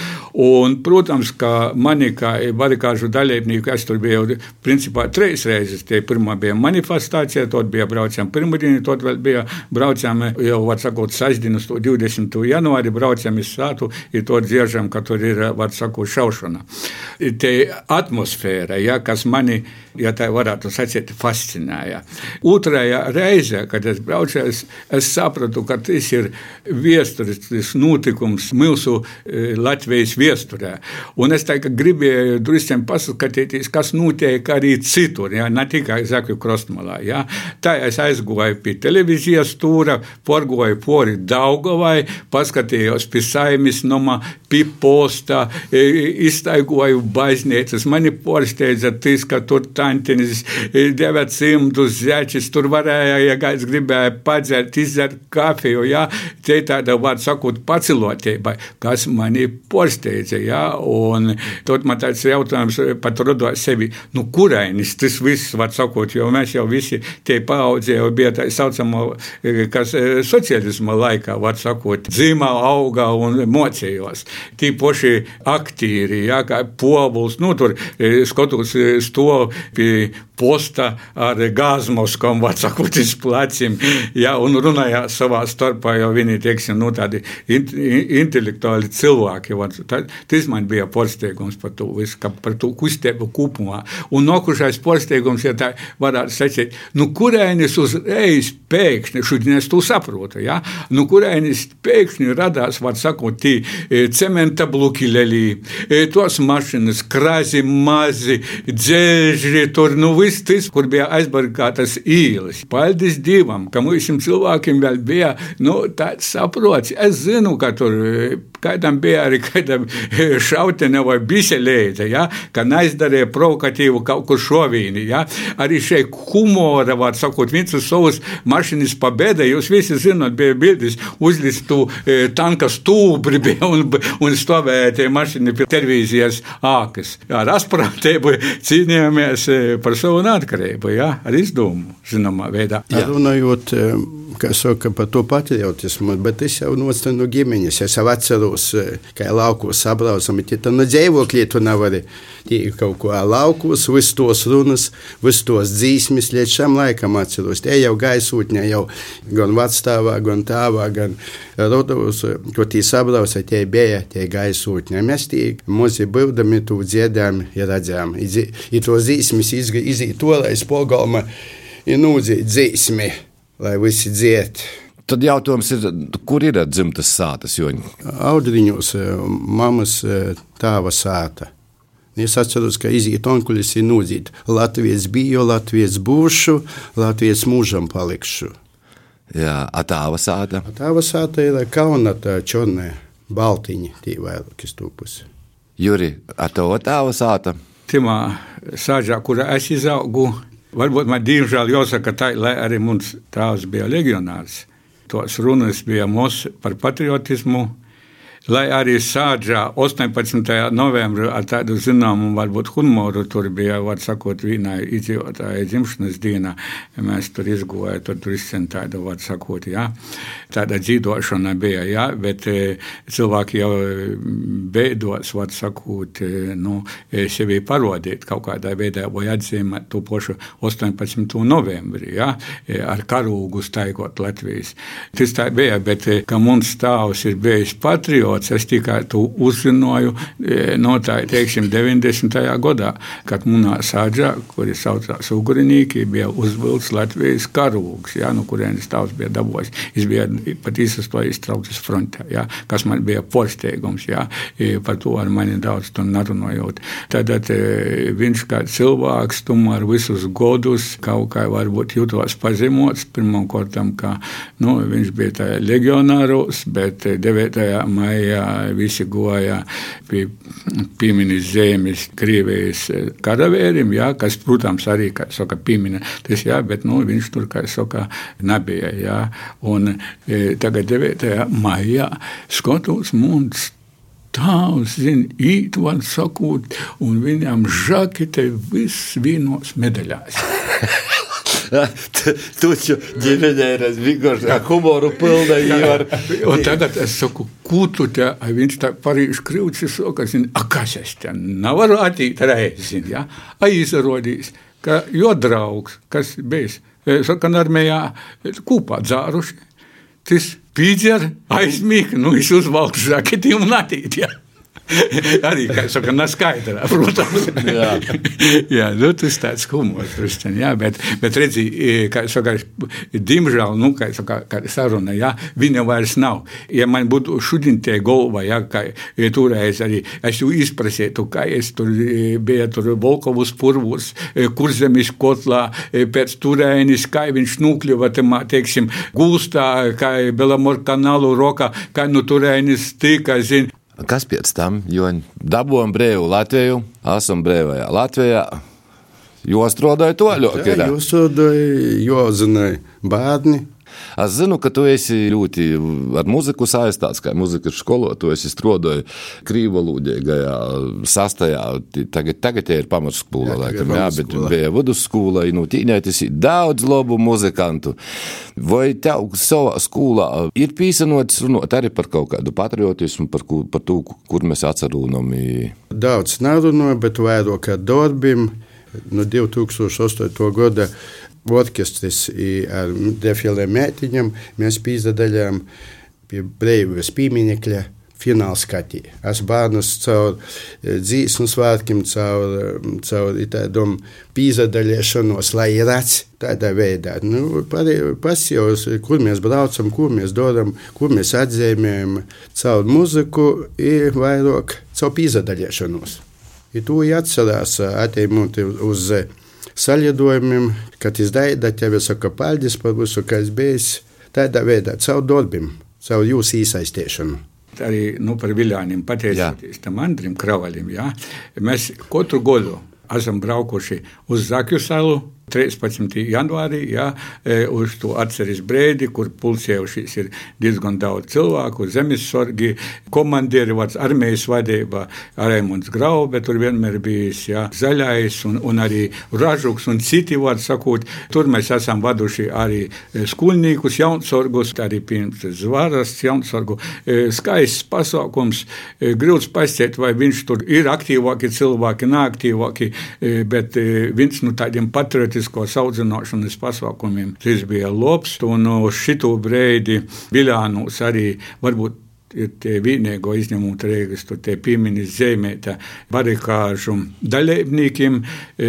Un, 0.43 0.75
protams, 0.83 1.31
ka 1.31 1.71
mani 1.79 2.11
kā 2.17 2.33
barikāžu 2.59 3.07
dalībnieku, 3.13 3.71
es 3.71 3.87
tur 3.87 4.01
biju, 4.03 4.35
principā, 4.65 5.07
trīs 5.07 5.47
reizes, 5.47 5.85
tie 5.87 6.01
pirmā 6.03 6.35
bija 6.41 6.57
manifestācija, 6.59 7.47
tad 7.55 7.71
bija 7.71 7.87
braucam 7.87 8.33
pirmdienu, 8.35 8.83
tad 8.83 9.07
vēl 9.07 9.21
bija 9.23 9.45
braucam, 9.71 10.27
jau, 10.43 10.59
var 10.67 10.83
sakot, 10.83 11.15
sasdienas 11.15 11.71
20. 11.71 12.41
janvāri, 12.51 12.91
braucam 12.91 13.39
iz 13.39 13.55
sātu, 13.55 13.93
ir 14.11 14.27
to 14.27 14.43
dziežam, 14.43 14.91
ka 14.91 15.05
tur 15.07 15.23
ir, 15.23 15.45
var 15.55 15.71
sakot, 15.71 16.11
šaušana 16.11 16.65
te 17.41 17.53
atmosfēra, 17.91 18.77
ja, 18.81 18.97
kas 19.05 19.25
mani, 19.29 19.61
ja 19.99 20.13
tā 20.15 20.29
varētu 20.33 20.71
sacīt, 20.73 21.11
fascinēja. 21.17 22.01
Otrajā 22.47 23.01
reizē, 23.13 23.65
kad 23.69 23.85
es 23.89 23.99
braucu, 24.03 24.39
es, 24.41 24.63
es 24.89 25.09
sapratu, 25.13 25.63
ka 25.67 25.77
tas 25.83 26.07
ir 26.15 26.31
vēstures 26.65 27.73
notikums 27.77 28.51
mūsu 28.57 28.97
e, 29.01 29.53
Latvijas 29.59 30.15
vēsturē. 30.19 30.73
Un 31.21 31.35
es 31.35 31.45
gribēju 31.45 32.39
drusku 32.41 32.79
paskatīties, 32.87 33.69
kas 33.73 33.93
notiek 33.97 34.47
arī 34.53 34.77
citur, 34.85 35.33
ja, 35.35 35.49
ne 35.49 35.65
tikai 35.69 36.01
Zakļu 36.07 36.37
krustmalā. 36.41 37.01
Ja. 37.05 37.25
Tā 37.61 37.75
es 37.85 37.99
aizgāju 38.01 38.61
pie 38.63 38.77
televīzijas 38.81 39.55
stūra, 39.55 39.99
porgoju 40.25 40.79
pori 40.81 41.17
Daugavai, 41.17 42.05
paskatījos 42.31 43.07
pie 43.11 43.23
saimis 43.25 43.83
nomā, 43.87 44.19
pie 44.51 44.63
posta, 44.81 45.45
e, 45.71 45.83
iztaigu 46.27 46.70
sekoju 46.71 47.01
baznīcas. 47.13 47.85
Mani 47.85 48.11
pārsteidza 48.11 48.91
tas, 49.01 49.25
ka 49.25 49.41
tur 49.41 49.65
tantinis 49.75 50.43
900 50.73 51.87
zeķis, 51.91 52.51
tur 52.51 52.69
varēja, 52.71 53.19
ja 53.25 53.35
kāds 53.39 53.65
gribēja 53.67 54.13
padzert, 54.23 54.77
izdzert 54.77 55.17
kafiju, 55.29 55.83
jā, 55.85 56.07
te 56.43 56.61
tāda, 56.63 56.95
var 56.97 57.19
sakot, 57.19 57.61
pacilotība, 57.65 58.55
kas 58.79 59.07
mani 59.07 59.47
pārsteidza, 59.47 60.39
jā, 60.39 60.63
un 60.77 61.35
tad 61.65 61.85
man 61.85 61.99
tāds 61.99 62.23
jautājums 62.25 62.79
pat 63.01 63.19
rodos 63.19 63.61
sevi, 63.61 63.91
nu, 64.15 64.27
kurainis 64.31 64.95
tas 64.99 65.19
viss, 65.21 65.55
var 65.55 65.73
sakot, 65.75 66.15
jo 66.15 66.29
mēs 66.31 66.55
jau 66.55 66.65
visi 66.69 67.01
tie 67.27 67.41
paaudzē 67.41 67.99
jau 67.99 68.09
bija 68.15 68.31
tā 68.31 68.47
saucamo, 68.51 69.11
kas 69.73 69.95
sociālisma 70.27 70.95
laikā, 70.95 71.37
var 71.41 71.59
sakot, 71.59 72.07
dzīmā 72.11 72.49
auga 72.71 73.11
un 73.17 73.41
mocījos. 73.51 74.25
Tīpaši 74.61 75.13
aktīri, 75.49 76.25
jā, 76.29 76.41
kā 76.47 76.60
pobuls, 76.63 77.37
nu, 77.41 77.53
tur 77.57 77.75
e, 77.97 78.25
skatos 78.25 78.75
e, 78.75 78.99
to 79.13 79.49
pie 79.75 80.11
posta 80.41 80.95
ar 81.15 81.39
gāzmoskam, 81.55 82.41
var 82.41 82.57
sakot, 82.59 82.97
iz 83.01 83.13
plecim, 83.21 83.77
ja, 84.17 84.35
un 84.41 84.57
runāja 84.63 85.05
savā 85.11 85.43
starpā, 85.49 85.95
jo 86.01 86.11
viņi, 86.15 86.39
teiksim, 86.41 86.79
nu, 86.81 86.91
tādi 86.95 87.21
intelektuāli 87.51 88.89
cilvēki, 88.91 89.57
var, 89.57 89.75
tā, 89.89 90.03
tas 90.31 90.49
man 90.51 90.67
bija 90.69 90.87
pārsteigums 90.91 91.59
par 91.61 91.75
to 91.77 91.89
visu, 91.97 92.19
par 92.21 92.57
to 92.59 92.71
kustību 92.77 93.29
kopumā. 93.35 93.83
Un 94.15 94.27
nokušais 94.29 94.81
pārsteigums, 94.83 95.45
ja 95.45 95.53
tā 95.57 95.73
varētu 96.01 96.35
sacīt, 96.35 96.77
nu, 96.97 97.11
kurēnis 97.15 97.77
uzreiz 97.81 98.51
pēkšņi, 98.71 99.23
šodien 99.27 99.59
es 99.59 99.69
to 99.71 99.81
saprotu, 99.85 100.41
ja, 100.43 100.61
nu, 100.93 101.05
kurēnis 101.11 101.67
pēkšņi 101.85 102.37
radās, 102.37 102.81
var 102.83 102.97
sakot, 102.99 103.37
tī 103.41 103.59
e, 103.61 104.07
cementa 104.15 104.67
blukilelī, 104.71 105.45
tos 106.13 106.39
mašīnas, 106.43 107.03
krāzi 107.11 107.61
mazi, 107.65 108.39
dzēži, 108.67 109.67
tur 109.75 109.95
nu 109.99 110.13
viss 110.17 110.30
tas, 110.47 110.69
kur 110.71 110.87
bija 110.91 111.09
aizbarikātas 111.17 111.97
īles. 112.05 112.63
Paldies 112.71 113.19
Dievam, 113.23 113.67
ka 113.71 113.83
mums 113.83 114.09
cilvēkiem 114.25 114.81
vēl 114.83 115.01
bija 115.05 115.35
nu, 115.59 115.81
tāds 115.97 116.31
saprots. 116.31 116.93
Es 116.95 117.23
zinu, 117.25 117.57
ka 117.61 117.73
tur 117.77 117.95
kādam 118.63 118.99
bija 119.01 119.23
arī 119.27 119.41
kādam 119.43 119.87
šautene 120.41 121.03
vai 121.05 121.19
biselēta, 121.19 122.07
ja, 122.09 122.27
ka 122.55 122.65
neizdarīja 122.67 123.29
provokatīvu 123.33 124.03
kaut 124.07 124.27
kur 124.29 124.41
šovīni. 124.41 125.05
Ja. 125.09 125.25
Arī 125.61 125.81
šeit 125.83 126.13
humora, 126.31 126.95
var 126.99 127.17
sakot, 127.17 127.51
viens 127.53 127.73
uz 127.77 127.87
savas 127.87 128.21
mašīnas 128.49 128.95
pabēda, 129.01 129.45
jūs 129.47 129.71
visi 129.71 129.97
zināt, 130.01 130.35
bija 130.37 130.55
bildes 130.57 130.97
uzlistu 131.19 131.83
e, 132.05 132.29
tanka 132.35 132.69
stūbri 132.71 133.41
un, 133.71 133.87
un 134.21 134.37
stāvēja 134.37 134.95
tie 134.99 135.09
mašīni 135.11 135.55
pie 135.57 135.67
televīzijas 135.71 136.41
ākas. 136.65 137.17
Ar 137.31 137.51
asprātību 137.55 138.37
cīnījāmies 138.67 139.47
e, 139.51 139.59
par 139.83 139.97
savu 139.99 140.23
neatkarību, 140.25 140.95
ja, 140.95 141.13
ar 141.25 141.37
izdomu, 141.37 141.97
zināmā 142.07 142.51
veidā. 142.53 142.83
Jā. 142.91 143.05
Runājot, 143.09 143.75
e, 143.75 143.91
kā 144.41 144.53
saka, 144.57 144.91
par 144.95 145.09
to 145.11 145.23
patriotismu, 145.27 146.15
bet 146.23 146.41
es 146.45 146.61
jau 146.61 146.73
nostāju 146.79 147.19
no 147.19 147.27
ģimenes. 147.31 147.81
Es 147.85 147.97
jau 147.97 148.07
atceros, 148.51 148.99
kā 149.17 149.29
laukos 149.31 149.81
sabraucam, 149.81 150.39
bet 150.39 150.51
ja 150.51 150.71
no 150.71 150.85
dzīvoklī 150.85 151.45
tu 151.49 151.61
nevari 151.63 152.03
kaut 152.77 152.97
ko 152.99 153.13
laukos, 153.13 153.87
visus 153.89 154.15
tos 154.17 154.43
runas, 154.49 154.89
visus 155.21 155.45
tos 155.47 155.71
dzīsmis, 155.75 156.31
līdz 156.33 156.55
šam 156.55 156.75
laikam 156.79 157.15
atceros. 157.21 157.61
Tie 157.61 157.79
jau 157.81 157.95
gaisotņā, 157.95 158.65
jau 158.69 158.87
gan 159.31 159.55
vacstāvā, 159.55 160.17
gan 160.25 160.43
tāvā, 160.47 160.89
gan 160.93 161.15
rodovos, 161.57 162.23
ko 162.55 162.65
tie 162.65 162.83
sabrauca, 162.83 163.43
tie 163.43 163.65
bija 163.65 164.03
tie 164.09 164.27
gaisotņā. 164.31 165.01
Mēs 165.05 165.29
tie 165.31 165.55
mozi 165.67 166.05
būdami 166.05 166.63
tu 166.65 166.81
dziedām, 166.83 167.45
ja 167.55 167.69
redzām. 167.69 168.15
I 168.17 168.83
to 168.83 168.99
dzīsmis 168.99 169.53
izīt 169.55 170.17
to, 170.19 170.35
lai 170.37 170.55
es 170.55 170.65
pogalma, 170.67 171.25
ir 171.85 172.01
nūdzīt 172.01 172.47
dzīsmi 172.47 173.11
lai 173.61 173.77
visi 173.77 174.09
dzied. 174.09 174.57
Tad 175.11 175.25
jautājums 175.27 175.71
ir, 175.75 175.87
kur 176.23 176.43
ir 176.47 176.61
dzimtas 176.69 177.09
sātas? 177.11 177.57
Audriņos 177.59 178.93
mammas 179.27 179.97
tēva 180.61 180.93
sāta. 180.95 181.49
Es 182.15 182.37
atceros, 182.39 182.77
ka 182.79 182.87
iziet 182.91 183.27
onkulis 183.27 183.73
ir 183.75 183.85
nūdzīt. 183.87 184.31
Latvijas 184.47 185.09
biju, 185.11 185.43
Latvijas 185.47 185.97
būšu, 185.99 186.57
Latvijas 186.99 187.43
mūžam 187.47 187.87
palikšu. 187.91 188.53
Jā, 189.35 189.57
atāva 189.71 190.19
sāta. 190.19 190.63
Atāva 190.67 191.03
sāta 191.03 191.43
ir 191.43 191.59
kauna 191.71 192.15
tā 192.19 192.37
čornē, 192.43 192.89
baltiņi, 193.31 193.93
tī 194.03 194.17
vairāk 194.19 194.67
stūpus. 194.67 195.21
Juri, 195.79 196.13
atāva 196.35 196.79
tāva 196.83 197.11
sāta. 197.15 197.55
Timā 197.91 198.17
sāģā, 198.75 199.19
kurā 199.23 199.47
es 199.55 199.71
izaugu, 199.75 200.29
varbūt 200.71 201.07
man 201.11 201.23
diemžēl 201.23 201.71
jāsaka 201.75 202.15
tā, 202.15 202.33
lai 202.35 202.57
arī 202.59 202.79
mums 202.79 203.15
tēvs 203.31 203.67
bija 203.71 203.87
legionārs. 203.91 204.65
Tos 205.11 205.35
runas 205.43 205.81
bija 205.83 206.05
mūsu 206.07 206.53
par 206.63 206.77
patriotismu, 206.79 207.65
lai 208.49 208.63
arī 208.73 208.95
sāģā 208.97 209.67
18. 209.77 210.71
novembrī 210.73 211.27
ar 211.29 211.45
tādu 211.45 211.75
zināmu, 211.77 212.31
varbūt 212.33 212.71
humoru 212.73 213.21
tur 213.29 213.51
bija, 213.53 213.77
var 213.85 214.01
sakot, 214.01 214.41
vienā 214.41 214.79
iedzīvotāja 214.81 215.67
dzimšanas 215.69 216.17
dienā. 216.21 216.55
Mēs 217.05 217.29
tur 217.35 217.45
izgojām, 217.51 218.01
tur 218.07 218.17
tur 218.21 218.33
izcen 218.33 218.65
tādu, 218.71 219.03
var 219.05 219.19
sakot, 219.21 219.67
jā. 219.69 219.85
Tāda 220.51 220.79
dzīvošana 220.81 221.53
bija, 221.61 221.83
jā, 221.85 222.07
bet 222.17 222.47
e, 222.49 222.55
cilvēki 223.13 223.61
jau 223.61 223.69
beidos, 224.73 225.35
var 225.37 225.53
sakot, 225.53 226.23
e, 226.25 226.55
nu, 226.57 226.79
e, 227.11 227.27
sevi 227.29 227.59
parodīt 227.61 228.25
kaut 228.25 228.47
kādā 228.49 228.73
veidā 228.77 229.05
vai 229.13 229.27
atzīmēt 229.35 229.85
to 229.93 230.01
pošu 230.01 230.39
18. 230.65 231.37
novembrī, 231.45 232.15
jā, 232.17 232.31
ar 232.89 233.05
karūgu 233.05 233.61
staigot 233.61 234.17
Latvijas. 234.23 234.73
Tas 235.13 235.37
tā 235.37 235.51
bija, 235.53 235.77
bet, 235.77 236.09
ka 236.25 236.41
mums 236.41 236.73
stāvs 236.73 237.27
ir 237.29 237.37
bijis 237.41 237.77
patriots, 237.77 238.30
patriots. 238.31 238.51
Es 238.51 238.65
tikai 238.65 239.03
to 239.09 239.25
uzzināju 239.39 240.13
e, 240.43 240.77
no 240.77 240.97
tā, 240.99 241.21
teiksim, 241.27 241.69
90. 241.71 242.37
gadā, 242.61 242.93
kad 243.25 243.45
munā 243.45 243.79
sāģā, 243.81 244.35
kuri 244.51 244.75
saucās 244.75 245.31
Ugurinīki, 245.31 246.05
bija 246.05 246.29
uzvilks 246.29 246.91
Latvijas 246.91 247.47
karūgs, 247.51 248.17
ja, 248.19 248.31
no 248.33 248.43
kurienes 248.43 248.87
tavs 248.91 249.13
bija 249.17 249.29
dabojis. 249.29 249.71
Es 249.95 250.07
biju 250.09 250.55
pat 250.63 250.79
izsastojis 250.79 251.41
traucis 251.41 251.79
frontē, 251.81 252.25
ja, 252.31 252.45
kas 252.67 252.85
man 252.85 253.03
bija 253.05 253.21
porsteigums, 253.21 254.07
ja, 254.09 254.27
e, 254.57 254.79
par 254.83 254.99
to 255.01 255.17
ar 255.17 255.29
mani 255.29 255.59
daudz 255.61 255.91
to 255.95 256.03
narunojot. 256.03 256.81
Tad 257.11 257.31
e, 257.31 258.11
viņš 258.17 258.45
kā 258.51 258.63
cilvēks, 258.67 259.45
tomēr 259.47 259.87
visus 259.89 260.27
godus 260.27 260.95
kaut 261.01 261.31
kā 261.35 261.47
varbūt 261.49 261.95
jūtos 261.97 262.35
pazemots, 262.41 263.07
pirmam 263.11 263.47
kortam, 263.51 263.95
ka, 263.97 264.17
nu, 264.61 264.79
viņš 264.91 265.13
bija 265.15 265.37
tā 265.41 265.49
legionāros, 265.61 266.65
bet 266.71 267.07
9. 267.21 267.61
maijā 267.91 268.20
maijā 268.21 268.73
visi 268.73 269.05
goja 269.05 269.61
pie 270.09 270.27
pieminis 270.99 271.51
zemes 271.53 272.07
Krievijas 272.15 272.89
karavīrim, 273.23 273.93
jā, 273.95 274.13
kas, 274.19 274.37
protams, 274.37 274.87
arī, 274.87 275.11
saka, 275.29 275.57
piemina 275.57 276.01
tas, 276.23 276.45
jā, 276.45 276.61
bet, 276.61 276.85
nu, 276.85 277.01
viņš 277.05 277.31
tur, 277.33 277.47
kā 277.51 277.65
saka, 277.67 278.07
nebija, 278.41 278.91
jā. 278.93 279.19
Un 279.61 279.95
e, 280.27 280.55
tagad 280.61 280.89
9. 280.91 281.47
maijā 281.51 282.09
skatos 282.49 283.13
mums 283.13 283.71
Tāvs 284.31 284.93
zina, 284.95 285.25
var 285.75 285.97
sakot, 286.07 286.63
un 287.03 287.17
viņam 287.19 287.65
žakete 287.67 288.45
viss 288.71 289.17
vienos 289.19 289.75
medaļās. 289.75 290.39
Tuču 292.61 292.97
ģimenē 293.21 293.67
ir 293.77 293.85
vienkārši 293.95 294.49
ar 294.51 294.63
humoru 294.67 295.11
pilna. 295.19 295.59
Ar... 295.93 296.03
Un 296.51 296.63
tagad 296.65 296.97
es 296.99 297.15
saku, 297.21 297.47
ko 297.67 297.85
tu 297.95 298.09
te, 298.11 298.27
viņš 298.43 298.77
tā 298.81 298.91
parīši 299.05 299.45
krivcis, 299.47 299.99
ka, 300.17 300.27
zin, 300.27 300.49
a, 300.51 300.65
kas 300.71 300.97
es 300.99 301.15
te 301.21 301.31
nevaru 301.35 301.99
attīt 302.03 302.43
reizi, 302.43 303.03
ja? 303.11 303.23
A, 303.59 303.71
izrodīs, 303.71 304.51
ka 304.83 305.03
jo 305.15 305.31
draugs, 305.37 305.99
kas 306.11 306.35
bijis, 306.41 306.81
saka, 307.27 307.53
armijā 307.61 308.01
kūpā 308.67 308.99
dzāruši, 309.05 309.59
tas 310.27 310.53
pīdzer 310.75 311.29
aizmīk, 311.55 312.15
nu, 312.19 312.35
es 312.39 312.51
uzvalku 312.55 312.99
žaketi 312.99 313.55
un 313.55 313.71
attīt, 313.79 314.19
ja? 314.25 314.31
arī, 315.49 315.67
kā 315.71 315.85
saka, 315.91 316.13
neskaidrā, 316.15 316.87
protams. 316.91 317.47
jā, 317.65 317.89
jā 318.79 318.89
nu, 318.97 319.11
tas 319.17 319.37
tāds 319.41 319.67
humors, 319.71 320.15
protams, 320.17 320.59
jā, 320.61 320.71
bet, 320.79 320.99
bet 321.21 321.39
redzi, 321.39 321.65
kā 322.13 322.25
saka, 322.31 322.57
diemžēl, 323.13 323.75
nu, 323.79 323.93
kā 323.97 324.11
saka, 324.15 324.41
kā 324.51 324.61
saruna, 324.71 325.15
jā, 325.17 325.33
viņa 325.59 325.85
vairs 325.87 326.17
nav. 326.21 326.43
Ja 326.71 326.87
man 326.89 327.09
būtu 327.11 327.39
šodien 327.43 327.81
tie 327.83 327.99
golva, 328.03 328.43
jā, 328.45 328.61
kā 328.71 328.85
toreiz 329.33 329.81
arī, 329.83 330.03
es 330.27 330.41
jau 330.41 330.51
izprasītu, 330.53 331.27
kā 331.31 331.45
es 331.49 331.73
tur 331.77 331.91
bija 332.41 332.67
tur 332.71 332.93
Volkovus 333.01 333.53
purvus, 333.57 334.11
kurzemis 334.57 335.11
kotlā, 335.19 335.67
pēc 335.91 336.37
turēnis, 336.41 337.07
kā 337.11 337.27
viņš 337.33 337.57
nukļuva, 337.63 338.11
tamā, 338.15 338.43
teiksim, 338.49 338.89
gūstā, 339.17 339.67
kā 339.99 340.13
Belamor 340.35 340.81
kanālu 340.87 341.33
rokā, 341.37 341.71
kā 341.95 342.07
nu 342.11 342.25
turēnis 342.27 342.91
tika, 343.01 343.39
zin, 343.45 343.69
Kas 344.09 344.25
pēc 344.29 344.51
tam? 344.55 344.81
Jo 344.89 345.09
dabūjām 345.37 345.93
brīvu 345.95 346.27
Latviju, 346.31 346.81
esam 347.17 347.43
brīvajā 347.45 347.89
Latvijā. 347.93 348.45
Jūs 349.51 349.73
strādājat 349.73 350.19
to 350.21 350.29
ļoti 350.43 350.75
labi. 350.77 350.89
Jūs 350.93 351.07
strādājat, 351.09 352.01
jo 352.05 352.25
zināju, 352.37 352.81
bērni 353.01 353.63
Es 354.21 354.35
zinu, 354.37 354.57
ka 354.61 354.71
tu 354.73 354.85
esi 354.89 355.29
ļoti 355.31 355.67
ar 356.19 356.29
muziku 356.29 356.67
saistīts, 356.69 357.23
kā 357.23 357.33
muzikas 357.37 357.79
skolotājs. 357.81 358.19
Tu 358.21 358.29
esi 358.35 358.51
strādājis 358.51 359.21
krīvalūdīgajā 359.47 360.55
sastajā. 361.09 361.63
Tagad, 362.13 362.41
tagad 362.43 362.71
ir 362.75 362.89
pamatskola, 362.91 363.57
laikam, 363.63 363.93
jā, 363.97 364.07
bet 364.19 364.35
bija 364.51 364.71
vidusskola. 364.73 365.45
Nu, 365.55 365.65
tīņētis 365.69 366.25
ir 366.27 366.35
daudz 366.43 366.85
labu 366.87 367.17
muzikantu. 367.21 367.95
Vai 368.55 368.91
tev 368.93 369.31
savā 369.39 369.77
skolā 369.81 370.29
ir 370.59 370.75
pīsanots 370.77 371.41
runāt 371.45 371.73
arī 371.77 371.91
par 371.93 372.11
kaut 372.11 372.33
kādu 372.35 372.53
patriotismu, 372.55 373.29
par, 373.31 373.45
ku, 373.47 373.63
par 373.71 373.83
to, 373.87 374.01
kur 374.29 374.45
mēs 374.47 374.65
atcerunam? 374.67 375.31
Daudz 375.91 376.39
nerunāju, 376.43 376.99
bet 377.01 377.21
vairāk 377.21 377.65
kā 377.69 377.77
darbim 377.77 378.49
no 379.11 379.23
2008. 379.23 380.51
gada 380.55 380.87
orķestris 381.49 382.27
ar 382.69 382.91
defilēm 383.23 383.73
mētiņam, 383.77 384.29
mēs 384.61 384.77
pīzdadaļām 384.85 385.63
pie 386.31 386.43
Breivas 386.43 387.09
pīminekļa 387.15 387.81
fināla 388.21 388.57
skatī. 388.59 389.01
Es 389.25 389.41
bērnus 389.47 389.95
caur 390.03 390.37
dzīsmu 390.83 391.47
svētkiem, 391.49 392.03
caur, 392.05 392.81
caur 393.07 393.39
tādām 393.55 393.97
pīzadaļiešanos, 394.37 395.53
lai 395.57 395.69
redz 395.81 396.21
tādā 396.41 396.71
veidā. 396.77 397.17
Nu, 397.25 397.63
Pasijos, 398.21 398.87
kur 399.05 399.23
mēs 399.23 399.41
braucam, 399.43 399.91
kur 399.93 400.13
mēs 400.13 400.35
dodam, 400.37 400.75
kur 400.97 401.13
mēs 401.13 401.33
atzīmējam 401.41 402.21
caur 402.61 402.85
muziku, 402.85 403.47
ir 403.81 404.13
vairāk 404.17 404.77
caur 404.97 405.15
pīzadaļiešanos. 405.17 406.19
Ir 406.77 406.85
to 406.87 407.01
jāatcerās, 407.03 407.79
atējumot 407.83 408.61
uz 408.61 409.09
saļidojumiem, 409.75 410.71
kad 411.01 411.19
izdaida 411.19 411.71
tevi 411.75 412.01
saka 412.01 412.31
paldies 412.33 412.77
par 412.81 412.95
visu, 412.97 413.23
kas 413.27 413.51
bijis. 413.53 414.01
Tādā 414.31 414.61
veidā, 414.63 414.95
caur 415.03 415.25
darbiem, 415.27 415.73
caur 415.99 416.23
jūsu 416.23 416.61
iesaistīšanu. 416.61 417.39
Arī 417.83 418.15
nu, 418.19 418.37
par 418.39 418.53
viļāniem 418.55 419.01
pateicoties 419.07 419.81
tam 419.83 419.99
Andrim 420.03 420.37
Kravalim. 420.39 420.87
Jā. 420.91 421.09
Mēs 421.59 421.89
katru 422.11 422.39
gadu 422.43 422.77
esam 423.11 423.39
braukuši 423.43 423.99
uz 424.31 424.47
Zakju 424.47 424.79
salu 424.79 425.21
13. 425.51 426.15
janvārī, 426.31 426.81
ja, 426.93 427.11
uz 427.71 427.97
to 428.01 428.15
atceries 428.21 428.61
brīdi, 428.65 429.09
kur 429.13 429.31
pulsējušies 429.41 430.17
ir 430.21 430.29
diezgan 430.61 430.99
daudz 431.01 431.31
cilvēku, 431.33 431.87
zemessorgi, 431.91 432.73
komandieri, 433.13 433.75
vārds 433.75 433.97
armijas 433.99 434.45
vadībā, 434.51 435.05
Raimunds 435.37 435.91
Graube, 435.93 436.41
tur 436.45 436.59
vienmēr 436.61 436.99
bijis 437.03 437.43
ja, 437.49 437.65
zaļais 437.75 438.41
un, 438.49 438.59
un 438.67 438.81
arī 438.83 439.03
ražuks 439.31 439.87
un 439.91 440.01
citi, 440.03 440.39
vārds 440.39 440.69
sakot, 440.71 441.05
tur 441.33 441.49
mēs 441.51 441.71
esam 441.75 442.03
vaduši 442.03 442.49
arī 442.51 442.83
skolniekus, 443.29 443.99
jaunsorgus, 444.01 444.73
arī 444.81 445.01
pirms 445.03 445.45
zvaras 445.61 446.13
jaunsorgu. 446.23 446.77
Skaists 447.33 447.85
pasākums, 447.91 448.63
grūts 448.99 449.49
pasciet, 449.53 449.97
vai 450.01 450.13
viņš 450.17 450.45
tur 450.47 450.63
ir 450.69 450.89
aktīvāki 450.91 451.51
cilvēki, 451.53 452.09
neaktīvāki, 452.11 452.91
bet 453.51 453.77
viens 454.17 454.41
no 454.45 454.55
tādiem 454.57 454.91
patriotiem 454.93 455.40
politiskos 455.41 455.77
audzināšanas 455.77 456.57
pasākumiem. 456.59 457.35
Tas 457.41 457.63
bija 457.65 457.89
labs, 457.89 458.37
un 458.43 458.67
uz 458.67 458.93
šito 458.95 459.37
brīdi 459.41 460.01
Biljānos 460.31 461.01
arī 461.01 461.39
varbūt 461.61 461.97
ir 462.33 462.51
tie 462.59 462.79
vienīgo 462.79 463.33
izņemot 463.35 463.83
reigas, 463.83 464.23
tur 464.23 464.37
tie 464.39 464.55
pieminis 464.55 465.17
zemēta 465.17 465.77
barikāžu 466.11 466.95
dalībniekiem. 467.21 468.21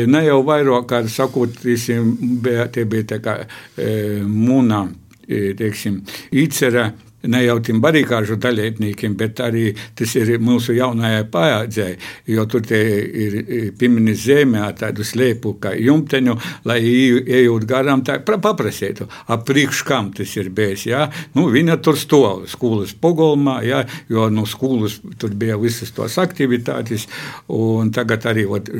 Ne 0.08 0.24
jau 0.24 0.42
vairāk, 0.42 0.88
kā 0.88 1.02
sakot, 1.06 1.60
visiem 1.62 2.16
bija, 2.42 2.66
tie 2.66 2.84
bija 2.84 3.04
tā 3.14 3.20
kā 3.22 3.36
e, 3.76 4.22
mūna 4.26 4.88
teiksim, 5.28 6.02
īcerē 6.32 6.90
ne 7.28 7.42
jau 7.44 7.58
tiem 7.62 7.80
barikāžu 7.82 8.36
dalībniekiem, 8.40 9.14
bet 9.18 9.40
arī 9.44 9.70
tas 9.98 10.14
ir 10.18 10.34
mūsu 10.42 10.74
jaunajai 10.76 11.24
paaudzei, 11.32 11.96
jo 12.26 12.44
tur 12.50 12.66
ir 12.72 13.72
pieminis 13.78 14.24
zemē 14.26 14.64
tādu 14.78 15.06
slēpu 15.06 15.54
kā 15.62 15.74
jumteņu, 15.78 16.36
lai 16.68 16.80
ejot 16.82 17.66
garām, 17.68 18.02
tā 18.06 18.18
paprasītu, 18.22 19.08
ap 19.28 19.46
priekš 19.48 19.82
kam 19.86 20.10
tas 20.16 20.34
ir 20.36 20.50
bijis. 20.54 20.86
Ja? 20.90 21.06
Nu, 21.36 21.48
viņa 21.52 21.78
tur 21.84 21.98
stāv 22.00 22.46
skolas 22.50 22.94
pogolmā, 22.98 23.60
ja? 23.66 23.84
jo 24.10 24.28
no 24.32 24.46
skolas 24.48 24.98
tur 25.18 25.34
bija 25.38 25.58
visas 25.60 25.94
tos 25.94 26.18
aktivitātes, 26.22 27.06
un 27.52 27.92
tagad 27.94 28.26
arī 28.30 28.46
ot, 28.48 28.70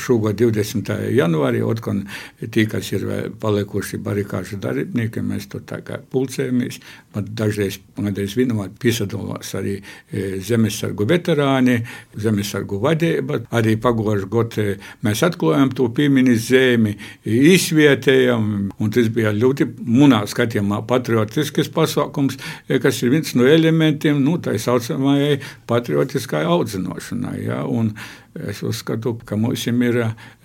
šogad 0.00 0.38
20. 0.40 0.92
janvārī, 1.16 1.62
otkon 1.66 2.04
tie, 2.50 2.66
kas 2.70 2.92
ir 2.94 3.06
palikuši 3.40 4.00
barikāžu 4.02 4.60
dalībnieki, 4.62 5.24
mēs 5.26 5.50
tur 5.50 5.64
tā 5.66 5.80
kā 5.86 6.00
pulcējamies, 6.12 6.80
bet 7.14 7.32
dažreiz 7.36 7.79
Kādreiz 8.00 8.32
vienot 8.38 8.76
piesadalās 8.80 9.50
arī 9.58 9.74
e, 9.76 10.38
zemesargu 10.44 11.04
veterāni, 11.08 11.80
zemesargu 12.16 12.78
vadība. 12.80 13.40
Arī 13.56 13.74
pagājušajā 13.82 14.30
gadā 14.32 14.66
mēs 15.04 15.24
atklājām 15.26 15.72
to 15.76 15.88
pieminis 15.96 16.46
zemi, 16.48 16.94
izvietējam, 17.28 18.70
un 18.80 18.94
tas 18.94 19.10
bija 19.12 19.34
ļoti 19.36 19.68
munā 19.84 20.22
skatījumā 20.30 20.80
patriotisks 20.88 21.68
pasākums, 21.74 22.38
e, 22.68 22.80
kas 22.80 23.02
ir 23.04 23.12
viens 23.16 23.36
no 23.36 23.48
elementiem, 23.48 24.22
nu, 24.24 24.38
tā 24.40 24.56
saucamajai 24.60 25.40
patriotiskai 25.68 26.46
audzināšanai. 26.48 27.36
Ja, 27.44 27.64
un, 27.68 27.92
Es 28.38 28.60
uzskatu, 28.62 29.16
ka 29.26 29.34
mums 29.34 29.64
ir 29.66 29.96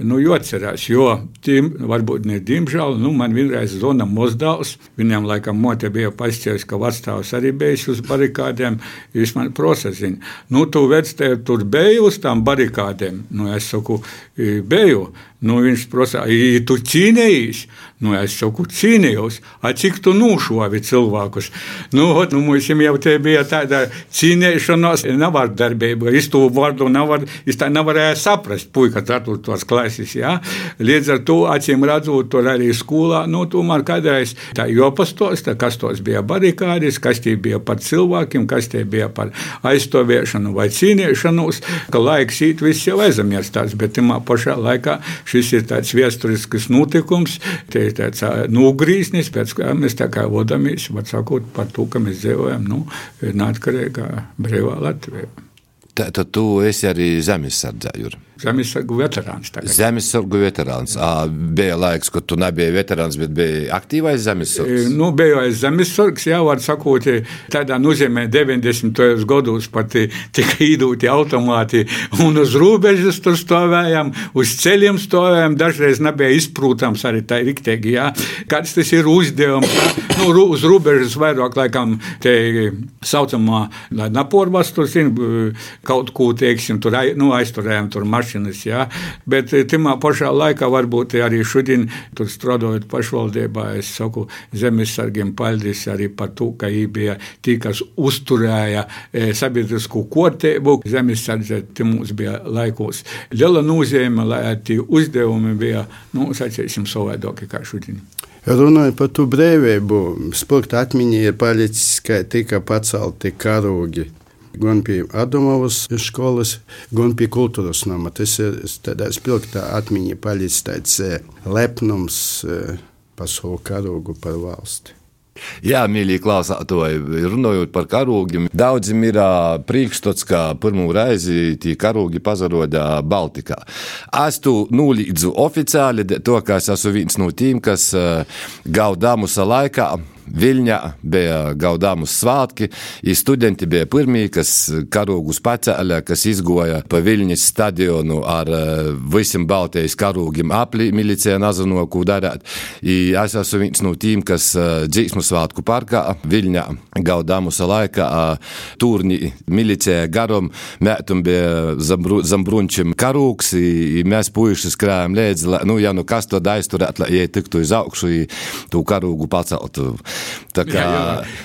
nu, 0.01 0.17
jāatcerās, 0.17 0.87
jo 0.89 1.03
tiem 1.45 1.67
varbūt 1.85 2.23
ne 2.25 2.39
diemžēl, 2.41 2.95
nu, 2.97 3.11
man 3.13 3.35
vienreiz 3.37 3.75
zvana 3.77 4.07
Mozdāls, 4.09 4.71
viņam 4.97 5.27
laikam 5.29 5.59
mote 5.61 5.91
bija 5.93 6.09
pasties, 6.09 6.65
ka 6.65 6.79
vecāks 6.81 7.35
arī 7.37 7.51
bijis 7.53 7.85
uz 7.93 8.01
barikādēm, 8.07 8.79
viņš 9.13 9.35
man 9.37 9.53
prosa 9.53 9.93
zina, 9.93 10.17
nu, 10.49 10.65
tu 10.65 10.81
vectē 10.89 11.35
tur 11.45 11.61
beju 11.61 12.09
uz 12.09 12.17
tām 12.23 12.41
barikādēm, 12.47 13.21
nu, 13.37 13.51
es 13.53 13.69
saku, 13.69 13.99
beju, 14.35 15.11
nu, 15.45 15.61
viņš 15.63 15.87
prasa, 15.91 16.25
tu 16.67 16.79
cīnējies, 16.91 17.65
Nu, 18.03 18.11
es 18.19 18.33
saku, 18.35 18.65
cīnījos, 18.67 19.37
a 19.63 19.69
cik 19.71 20.01
tu 20.03 20.11
nušovi 20.11 20.81
cilvēkus. 20.83 21.47
Nu, 21.95 22.09
ot, 22.19 22.33
nu, 22.35 22.41
mums 22.43 22.67
jau 22.67 22.95
te 22.99 23.13
bija 23.23 23.45
tāda 23.47 23.85
cīnīšanās, 24.11 25.05
nevardarbība. 25.15 26.11
Es 26.11 26.27
to 26.31 26.41
vārdu 26.51 26.89
nevar, 26.91 27.23
es 27.47 27.55
tā 27.55 27.69
nevarēju 27.71 28.17
saprast, 28.19 28.67
puika 28.75 28.99
ceturtos 29.07 29.63
klases, 29.63 30.11
jā. 30.19 30.33
Līdz 30.83 31.13
ar 31.15 31.21
to, 31.23 31.37
acīm 31.53 31.87
redzot, 31.87 32.27
tur 32.33 32.49
arī 32.51 32.73
skolā, 32.75 33.23
nu, 33.31 33.45
tomēr 33.47 33.85
kādreiz 33.87 34.35
tā 34.59 34.67
jopastosta, 34.67 35.55
kas 35.55 35.79
tos 35.79 36.03
bija 36.03 36.19
barikādes, 36.19 36.99
kas 36.99 37.23
tie 37.23 37.37
bija 37.39 37.61
par 37.63 37.79
cilvēkiem, 37.79 38.43
kas 38.51 38.67
tie 38.75 38.83
bija 38.83 39.07
par 39.07 39.31
aizstāvēšanu 39.63 40.51
vai 40.57 40.67
cīnīšanos, 40.67 41.63
ka 41.95 42.03
laiks 42.03 42.43
īt 42.43 42.65
viss 42.65 42.91
jau 42.91 42.99
aizmirstās, 43.07 43.79
bet 43.79 43.95
timā 43.95 44.19
pašā 44.19 44.59
laikā 44.59 44.99
šis 45.35 45.53
ir 45.59 45.65
tāds 45.69 45.93
vēsturisks 45.97 46.69
notikums. 46.73 47.39
Te 47.71 47.87
ir 47.89 47.95
tāds 47.97 48.23
nogrīznis, 48.53 49.31
pēc 49.35 49.55
kā 49.59 49.73
mēs 49.77 49.97
tā 49.99 50.09
kā 50.13 50.27
vodamies, 50.31 50.89
var 50.95 51.07
sakot 51.09 51.47
par 51.55 51.71
to, 51.75 51.87
ka 51.91 52.01
mēs 52.03 52.21
dzīvojam, 52.23 52.67
nu, 52.69 52.83
neatkarīgā 53.21 54.11
brīvā 54.41 54.77
Latvijā. 54.85 55.31
Tad 55.95 56.17
tu 56.35 56.59
esi 56.65 56.89
arī 56.89 57.13
zemesardzē, 57.23 57.93
Jurija. 58.01 58.34
Zemesargu 58.35 58.97
veterāns. 58.99 59.51
Tagad. 59.53 59.71
Zemesargu 59.71 60.39
veterāns. 60.41 60.95
À, 60.99 61.25
bija 61.27 61.77
laiks, 61.79 62.09
kad 62.11 62.25
tu 62.27 62.35
nebija 62.39 62.73
veterāns, 62.75 63.15
bet 63.19 63.31
bija 63.35 63.69
aktīvais 63.77 64.25
zemesargs. 64.25 64.89
Nu, 64.91 65.11
bija 65.15 65.45
zemesargs, 65.55 66.25
jā, 66.27 66.41
var 66.43 66.59
sakot, 66.63 67.07
tādā 67.53 67.77
nozīmē 67.79 68.25
90. 68.31 69.23
gados 69.29 69.69
pat 69.71 69.95
tika 70.35 70.57
īdūti 70.65 71.07
automāti 71.11 71.85
un 72.25 72.41
uz 72.41 72.57
robežas 72.59 73.21
tur 73.23 73.37
stāvējām, 73.39 74.11
uz 74.35 74.57
ceļiem 74.59 74.99
stāvējām, 74.99 75.55
dažreiz 75.59 76.03
nebija 76.03 76.35
izprūtams 76.35 77.07
arī 77.07 77.23
tā 77.27 77.39
riktīgi, 77.45 77.95
jā. 77.95 78.09
Kāds 78.51 78.75
tas 78.75 78.91
ir 78.95 79.07
uzdevums, 79.07 79.71
nu, 80.19 80.27
uz 80.49 80.67
robežas 80.67 81.15
vairāk 81.19 81.55
laikam 81.55 81.95
te 82.23 82.35
saucamā, 83.05 83.69
naporvas 84.11 84.75
tur, 84.75 84.91
zin, 84.91 85.15
kaut 85.87 86.11
ko, 86.15 86.33
teiksim, 86.35 86.83
tur, 86.83 86.99
nu, 87.15 87.31
aizturējām 87.37 87.91
tur 87.93 88.03
mašīnu 88.03 88.24
mašīnas. 88.25 88.65
Ja? 88.65 88.87
Bet 89.25 89.53
eh, 89.53 89.65
tajā 89.69 89.95
pašā 90.01 90.31
laikā 90.33 90.69
varbūt 90.71 91.17
arī 91.21 91.43
šodien, 91.45 91.87
tur 92.15 92.29
strādājot 92.29 92.87
pašvaldībā, 92.89 93.75
es 93.79 93.93
saku 93.95 94.27
zemesargiem 94.53 95.35
paldies 95.35 95.85
arī 95.91 96.09
par 96.09 96.33
to, 96.35 96.53
ka 96.57 96.67
viņi 96.67 96.87
bija 96.91 97.17
tie, 97.41 97.57
kas 97.61 97.81
uzturēja 97.95 98.85
e, 99.11 99.33
sabiedrisko 99.33 100.05
kārtību. 100.11 100.81
Zemesardze 100.89 101.61
mums 101.85 102.13
bija 102.15 102.39
laikos 102.45 103.03
liela 103.31 103.61
nozīme, 103.61 104.25
lai 104.25 104.55
tie 104.65 104.79
uzdevumi 104.81 105.55
bija, 105.59 105.85
nu, 106.15 106.33
sacīsim, 106.33 106.87
savādāki 106.89 107.49
kā 107.49 107.63
šodien. 107.65 108.01
Runājot 108.45 108.97
par 108.99 109.09
to 109.09 109.25
brīvību, 109.25 110.31
sporta 110.37 110.83
atmiņā 110.85 111.23
ir 111.31 111.39
palicis, 111.39 111.97
ka 112.05 112.21
tika 112.29 112.61
pacelti 112.61 113.33
karogi 113.33 114.05
gan 114.61 114.81
pie 114.85 115.03
Adamovas 115.13 115.85
skolas, 116.01 116.57
gan 116.95 117.15
pie 117.17 117.29
kultūras 117.31 117.85
nama. 117.89 118.11
Tas 118.15 118.37
ir 118.41 118.59
tādā 118.85 119.11
spilgtā 119.15 119.69
atmiņā 119.77 120.19
palicis 120.21 120.65
tāds 120.67 120.99
eh, 121.03 121.17
lepnums 121.45 122.19
eh, 122.47 122.77
par 123.15 123.31
savu 123.31 123.59
karogu, 123.63 124.17
par 124.21 124.37
valsti. 124.41 124.95
Jā, 125.67 125.81
mīļie 125.91 126.21
klausātoji, 126.23 127.25
runājot 127.27 127.73
par 127.75 127.89
karogiem, 127.91 128.45
daudziem 128.55 129.03
ir 129.09 129.19
priekšstats, 129.67 130.23
ka 130.29 130.43
pirmo 130.63 130.85
reizi 130.95 131.57
tie 131.59 131.73
karogi 131.75 132.21
pazaroda 132.23 133.01
Baltikā. 133.03 133.57
Es 134.23 134.39
to 134.39 134.61
nulīdzu 134.71 135.33
oficiāli, 135.43 136.07
to, 136.23 136.39
ka 136.39 136.61
es 136.63 136.71
esmu 136.71 136.95
viens 136.95 137.19
no 137.19 137.27
tiem, 137.35 137.59
kas 137.59 137.89
gaudāmusa 138.63 139.43
laikā 139.43 139.89
Viļņā 140.25 140.79
bija 141.05 141.39
gaudāmus 141.59 142.15
svētki, 142.19 142.69
un 143.05 143.17
studenti 143.17 143.67
bija 143.69 143.85
pirmie, 143.89 144.25
kas 144.33 144.51
karogus 144.91 145.39
pacēla, 145.43 146.01
kas 146.05 146.25
izgoja 146.29 146.81
pa 146.89 147.01
Viļņas 147.05 147.45
stadionu 147.51 148.21
ar 148.27 148.49
eh, 148.49 148.89
visiem 149.13 149.45
Baltijas 149.47 149.95
karogiem 149.99 150.53
aplī, 150.55 150.89
milicija 150.95 151.37
nezino, 151.41 151.85
ko 151.91 152.03
darīt. 152.07 152.45
Es 152.81 153.35
esmu 153.37 153.61
viens 153.61 153.83
no 153.85 153.93
tiem, 153.99 154.23
kas 154.25 154.51
eh, 154.57 154.87
dzīsmu 154.89 155.23
svētku 155.25 155.65
parkā 155.65 156.17
Viļņā 156.25 156.65
gaudāmus 157.05 157.61
laikā 157.61 158.09
turni 158.81 159.31
milicija 159.51 160.07
garom, 160.11 160.49
mētum 160.83 161.21
bija 161.25 161.75
zambrunčim 161.79 162.95
karūks, 162.97 163.53
mēs 164.07 164.31
puiši 164.35 164.73
skrējām 164.73 165.15
līdzi, 165.17 165.51
nu, 165.69 165.77
ja 165.81 165.93
nu 165.95 166.05
kas 166.07 166.29
to 166.31 166.41
aizturēt, 166.41 166.99
lai 167.01 167.25
tiktu 167.31 167.61
uz 167.63 167.73
augšu, 167.75 168.11
tu 168.71 168.83
karūgu 168.87 169.29
paceltu. 169.31 169.93
Tā 170.55 170.63
kā 170.67 170.85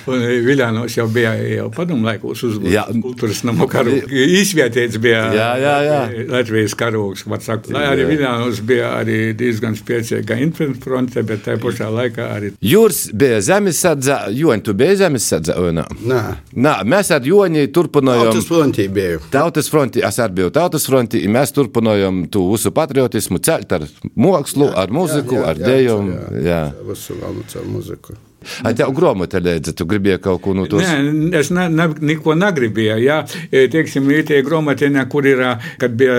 Viljānos 0.07 0.95
jau 0.95 1.07
bija 1.11 1.33
jau 1.35 1.67
padomu 1.75 2.07
laikos 2.07 2.43
uzbūvēts 2.47 3.01
kultūras 3.03 3.41
namu 3.47 3.67
karogu. 3.71 4.07
Izvietēts 4.11 4.99
bija 5.03 5.23
jā, 5.35 5.49
jā, 5.61 5.75
jā. 5.87 5.99
Latvijas 6.31 6.75
karogs, 6.79 7.25
var 7.27 7.43
sakt. 7.43 7.71
Lai 7.75 7.83
arī 7.89 8.07
Viljānos 8.09 8.61
bija 8.67 8.93
arī 9.01 9.19
diezgan 9.37 9.75
spēcīga 9.79 10.37
infrafronte, 10.45 11.25
bet 11.27 11.43
tajā 11.47 11.59
pašā 11.61 11.89
laikā 11.91 12.29
arī. 12.37 12.53
Jūrs 12.63 13.03
bija 13.17 13.41
zemesardze, 13.45 14.19
Joņi, 14.37 14.65
tu 14.67 14.75
biji 14.77 15.01
zemesardze, 15.03 15.57
nā? 15.75 15.85
Nā. 16.07 16.21
Nā, 16.55 16.77
mēs 16.87 17.11
ar 17.15 17.27
Joņi 17.27 17.67
turpinājām. 17.75 18.31
Tautas 18.31 18.49
frontī 18.49 18.87
biju. 18.93 19.21
Tautas 19.33 19.71
frontī, 19.71 20.05
es 20.07 20.19
arī 20.23 20.39
biju 20.41 20.55
tautas 20.55 20.87
frontī, 20.87 21.23
mēs 21.31 21.55
turpinājām 21.57 22.25
tu 22.31 22.47
visu 22.53 22.73
patriotismu 22.75 23.41
celt 23.43 23.77
ar 23.77 23.87
mākslu, 24.15 24.71
ar 24.71 24.93
muziku, 24.93 25.39
jā, 25.39 25.45
jā, 25.45 25.53
ar 25.53 25.63
dejom. 25.71 26.11
Jā, 26.11 26.27
jā. 26.31 26.43
jā. 26.49 26.65
Visu 26.91 27.21
vēl 27.21 27.41
ar 27.43 27.71
muziku. 27.71 28.19
Ai, 28.65 28.73
tev 28.73 28.89
grāmata 28.97 29.37
lēdza, 29.37 29.75
tu 29.77 29.85
gribēji 29.85 30.17
kaut 30.23 30.41
ko 30.41 30.55
no 30.57 30.63
tos? 30.69 30.81
Nē, 30.81 31.29
es 31.37 31.51
ne, 31.53 31.67
ne, 31.69 31.85
neko 32.09 32.33
negribēju. 32.39 32.95
Jā, 33.03 33.19
e, 33.51 33.67
teiksim, 33.69 34.07
ir 34.09 34.23
tie 34.25 34.39
grāmatiņā, 34.45 35.03
kur 35.11 35.27
ir, 35.29 35.43
kad 35.81 35.93
bija 35.97 36.15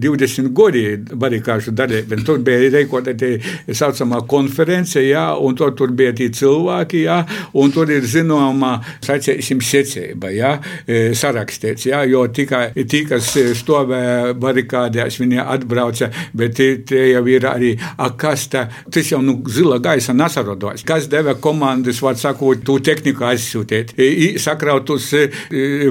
20 0.00 0.48
gadi 0.56 0.84
barikāžu 1.12 1.74
dalībnieki, 1.76 2.24
tur 2.24 2.40
bija 2.44 2.70
reikota 2.72 3.12
tie 3.18 3.36
saucamā 3.68 4.22
konference, 4.28 5.02
jā, 5.04 5.26
un 5.36 5.58
tur, 5.58 5.74
tur 5.76 5.92
bija 5.96 6.14
tie 6.16 6.30
cilvēki, 6.32 7.02
jā, 7.04 7.18
un 7.60 7.74
tur 7.76 7.92
ir 7.92 8.08
zināma, 8.08 8.78
sacīsim, 9.04 9.60
secība, 9.60 10.32
jā, 10.32 10.54
e, 10.88 11.12
sarakstīts, 11.16 11.90
jā, 11.90 12.00
jo 12.08 12.24
tikai 12.32 12.70
tie, 12.88 13.02
kas 13.10 13.34
stāvēja 13.60 14.32
barikādēs, 14.40 15.20
viņi 15.20 15.44
atbrauca, 15.44 16.08
bet 16.36 16.56
tie, 16.56 17.04
jau 17.12 17.24
ir 17.28 17.50
arī, 17.52 17.76
a, 18.00 18.08
kas 18.16 18.48
tā, 18.52 18.64
tas 18.88 19.12
jau, 19.12 19.20
nu, 19.24 19.42
zila 19.52 19.76
gaisa 19.84 20.16
nesarodās, 20.16 20.86
kas 20.86 21.12
deva 21.12 21.36
komandu 21.36 21.65
komandas, 21.66 22.02
var 22.02 22.14
sakot, 22.14 22.62
tu 22.64 22.78
tehniku 22.80 23.24
aizsūtīt, 23.26 23.94
sakrautus 24.38 25.08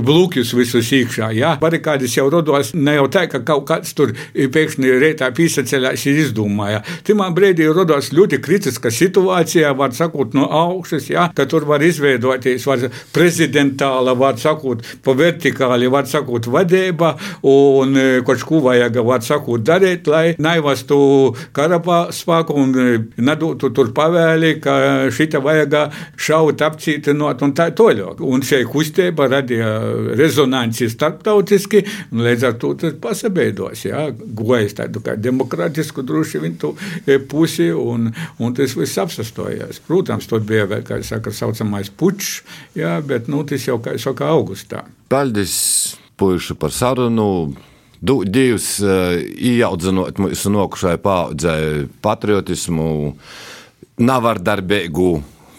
blūkjus 0.05 0.53
visus 0.55 0.91
iekšā. 0.95 1.31
Jā, 1.35 1.55
barikādas 1.59 2.15
jau 2.15 2.29
rodos 2.31 2.71
ne 2.75 2.95
jau 2.95 3.07
tā, 3.11 3.25
ka 3.27 3.41
kaut 3.43 3.65
kāds 3.67 3.91
tur 3.95 4.13
pēkšņi 4.35 4.93
reitā 5.01 5.29
pīsaceļās 5.35 6.05
ir 6.07 6.21
izdomāja. 6.23 6.81
Timā 7.05 7.27
brīdī 7.35 7.67
rodos 7.67 8.11
ļoti 8.15 8.39
kritiska 8.43 8.91
situācija, 8.93 9.73
var 9.75 9.91
sakot, 9.97 10.35
no 10.37 10.47
augšas, 10.47 11.09
jā, 11.11 11.27
ka 11.35 11.47
tur 11.49 11.67
var 11.67 11.83
izveidoties, 11.83 12.67
var 12.69 12.87
prezidentāla, 13.15 14.15
var 14.15 14.39
sakot, 14.39 14.85
pa 15.03 15.17
vertikāli, 15.17 15.91
var 15.91 16.07
sakot, 16.07 16.47
vadība 16.47 17.15
un 17.43 17.99
kaut 18.25 18.47
ko 18.47 18.61
vajag, 18.69 19.01
var 19.03 19.25
sakot, 19.25 19.65
darīt, 19.65 20.07
lai 20.07 20.37
naivastu 20.39 21.01
karapā 21.55 22.05
spēku 22.15 22.55
un 22.63 22.73
nedotu 23.17 23.73
tur 23.75 23.91
pavēli, 23.95 24.55
ka 24.63 24.79
šita 25.11 25.41
vajag 25.43 25.64
šaut 26.17 26.61
apcītinot 26.65 27.43
un 27.45 27.53
tā 27.57 27.69
toļok. 27.75 28.21
Un 28.25 28.43
šī 28.45 28.61
kustība 28.69 29.27
radīja 29.31 29.71
rezonanci 30.17 30.89
starptautiski, 30.91 31.83
un 32.13 32.23
līdz 32.25 32.47
ar 32.49 32.57
to 32.61 32.73
tas 32.79 32.95
pasabeidos, 33.01 33.85
jā, 33.87 34.07
gojas 34.15 34.77
tādu 34.77 35.03
kā 35.05 35.17
demokratisku 35.19 36.05
droši 36.05 36.43
vien 36.43 36.57
tu 36.61 36.73
pusi, 37.31 37.71
un, 37.71 38.09
un 38.39 38.57
tas 38.57 38.75
viss 38.77 39.01
apsastojās. 39.01 39.81
Protams, 39.87 40.27
tur 40.29 40.43
bija 40.45 40.67
vēl, 40.69 40.83
kā 40.87 41.01
saka, 41.05 41.33
saucamais 41.35 41.91
pučs, 41.91 42.41
jā, 42.77 42.97
bet, 43.05 43.29
nu, 43.31 43.43
tas 43.47 43.67
jau, 43.67 43.79
kā 43.83 43.97
saka, 44.01 44.31
augustā. 44.33 44.85
Paldies, 45.11 45.55
puiši, 46.19 46.57
par 46.59 46.73
sarunu. 46.75 47.55
Dievs 48.05 48.67
ieaudzinot 48.85 50.19
mūsu 50.21 50.51
nokušai 50.53 50.97
paudzei 51.01 51.87
patriotismu, 52.05 53.15
navardarbīgu 53.97 55.09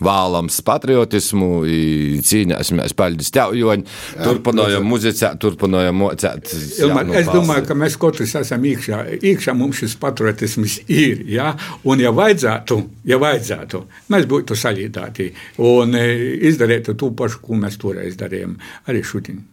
vēlams 0.03 0.59
patriotismu, 0.67 1.51
cīnāsimies 2.27 2.95
paļģis 2.97 3.33
tev, 3.35 3.55
Joņ, 3.57 3.85
turpinājam 4.21 4.87
muzicēt, 4.89 5.39
turpinājam 5.43 5.99
mocēt. 6.01 6.53
Ilmar, 6.83 7.11
es 7.21 7.31
domāju, 7.31 7.67
ka 7.69 7.79
mēs 7.79 7.99
katrs 8.01 8.37
esam 8.43 8.67
iekšā, 8.69 9.03
iekšā 9.17 9.57
mums 9.57 9.83
šis 9.83 9.97
patriotisms 10.03 10.81
ir, 10.87 11.25
ja? 11.33 11.53
un 11.87 12.03
ja 12.03 12.13
vajadzētu, 12.15 12.81
ja 13.09 13.21
vajadzētu, 13.23 13.83
mēs 14.13 14.31
būtu 14.31 14.59
salīdāti 14.59 15.31
un 15.65 15.97
izdarītu 15.97 16.97
to 16.99 17.13
pašu, 17.17 17.45
ko 17.45 17.61
mēs 17.61 17.79
toreiz 17.81 18.19
darījām 18.21 18.59
arī 18.91 19.05
šodien. 19.07 19.47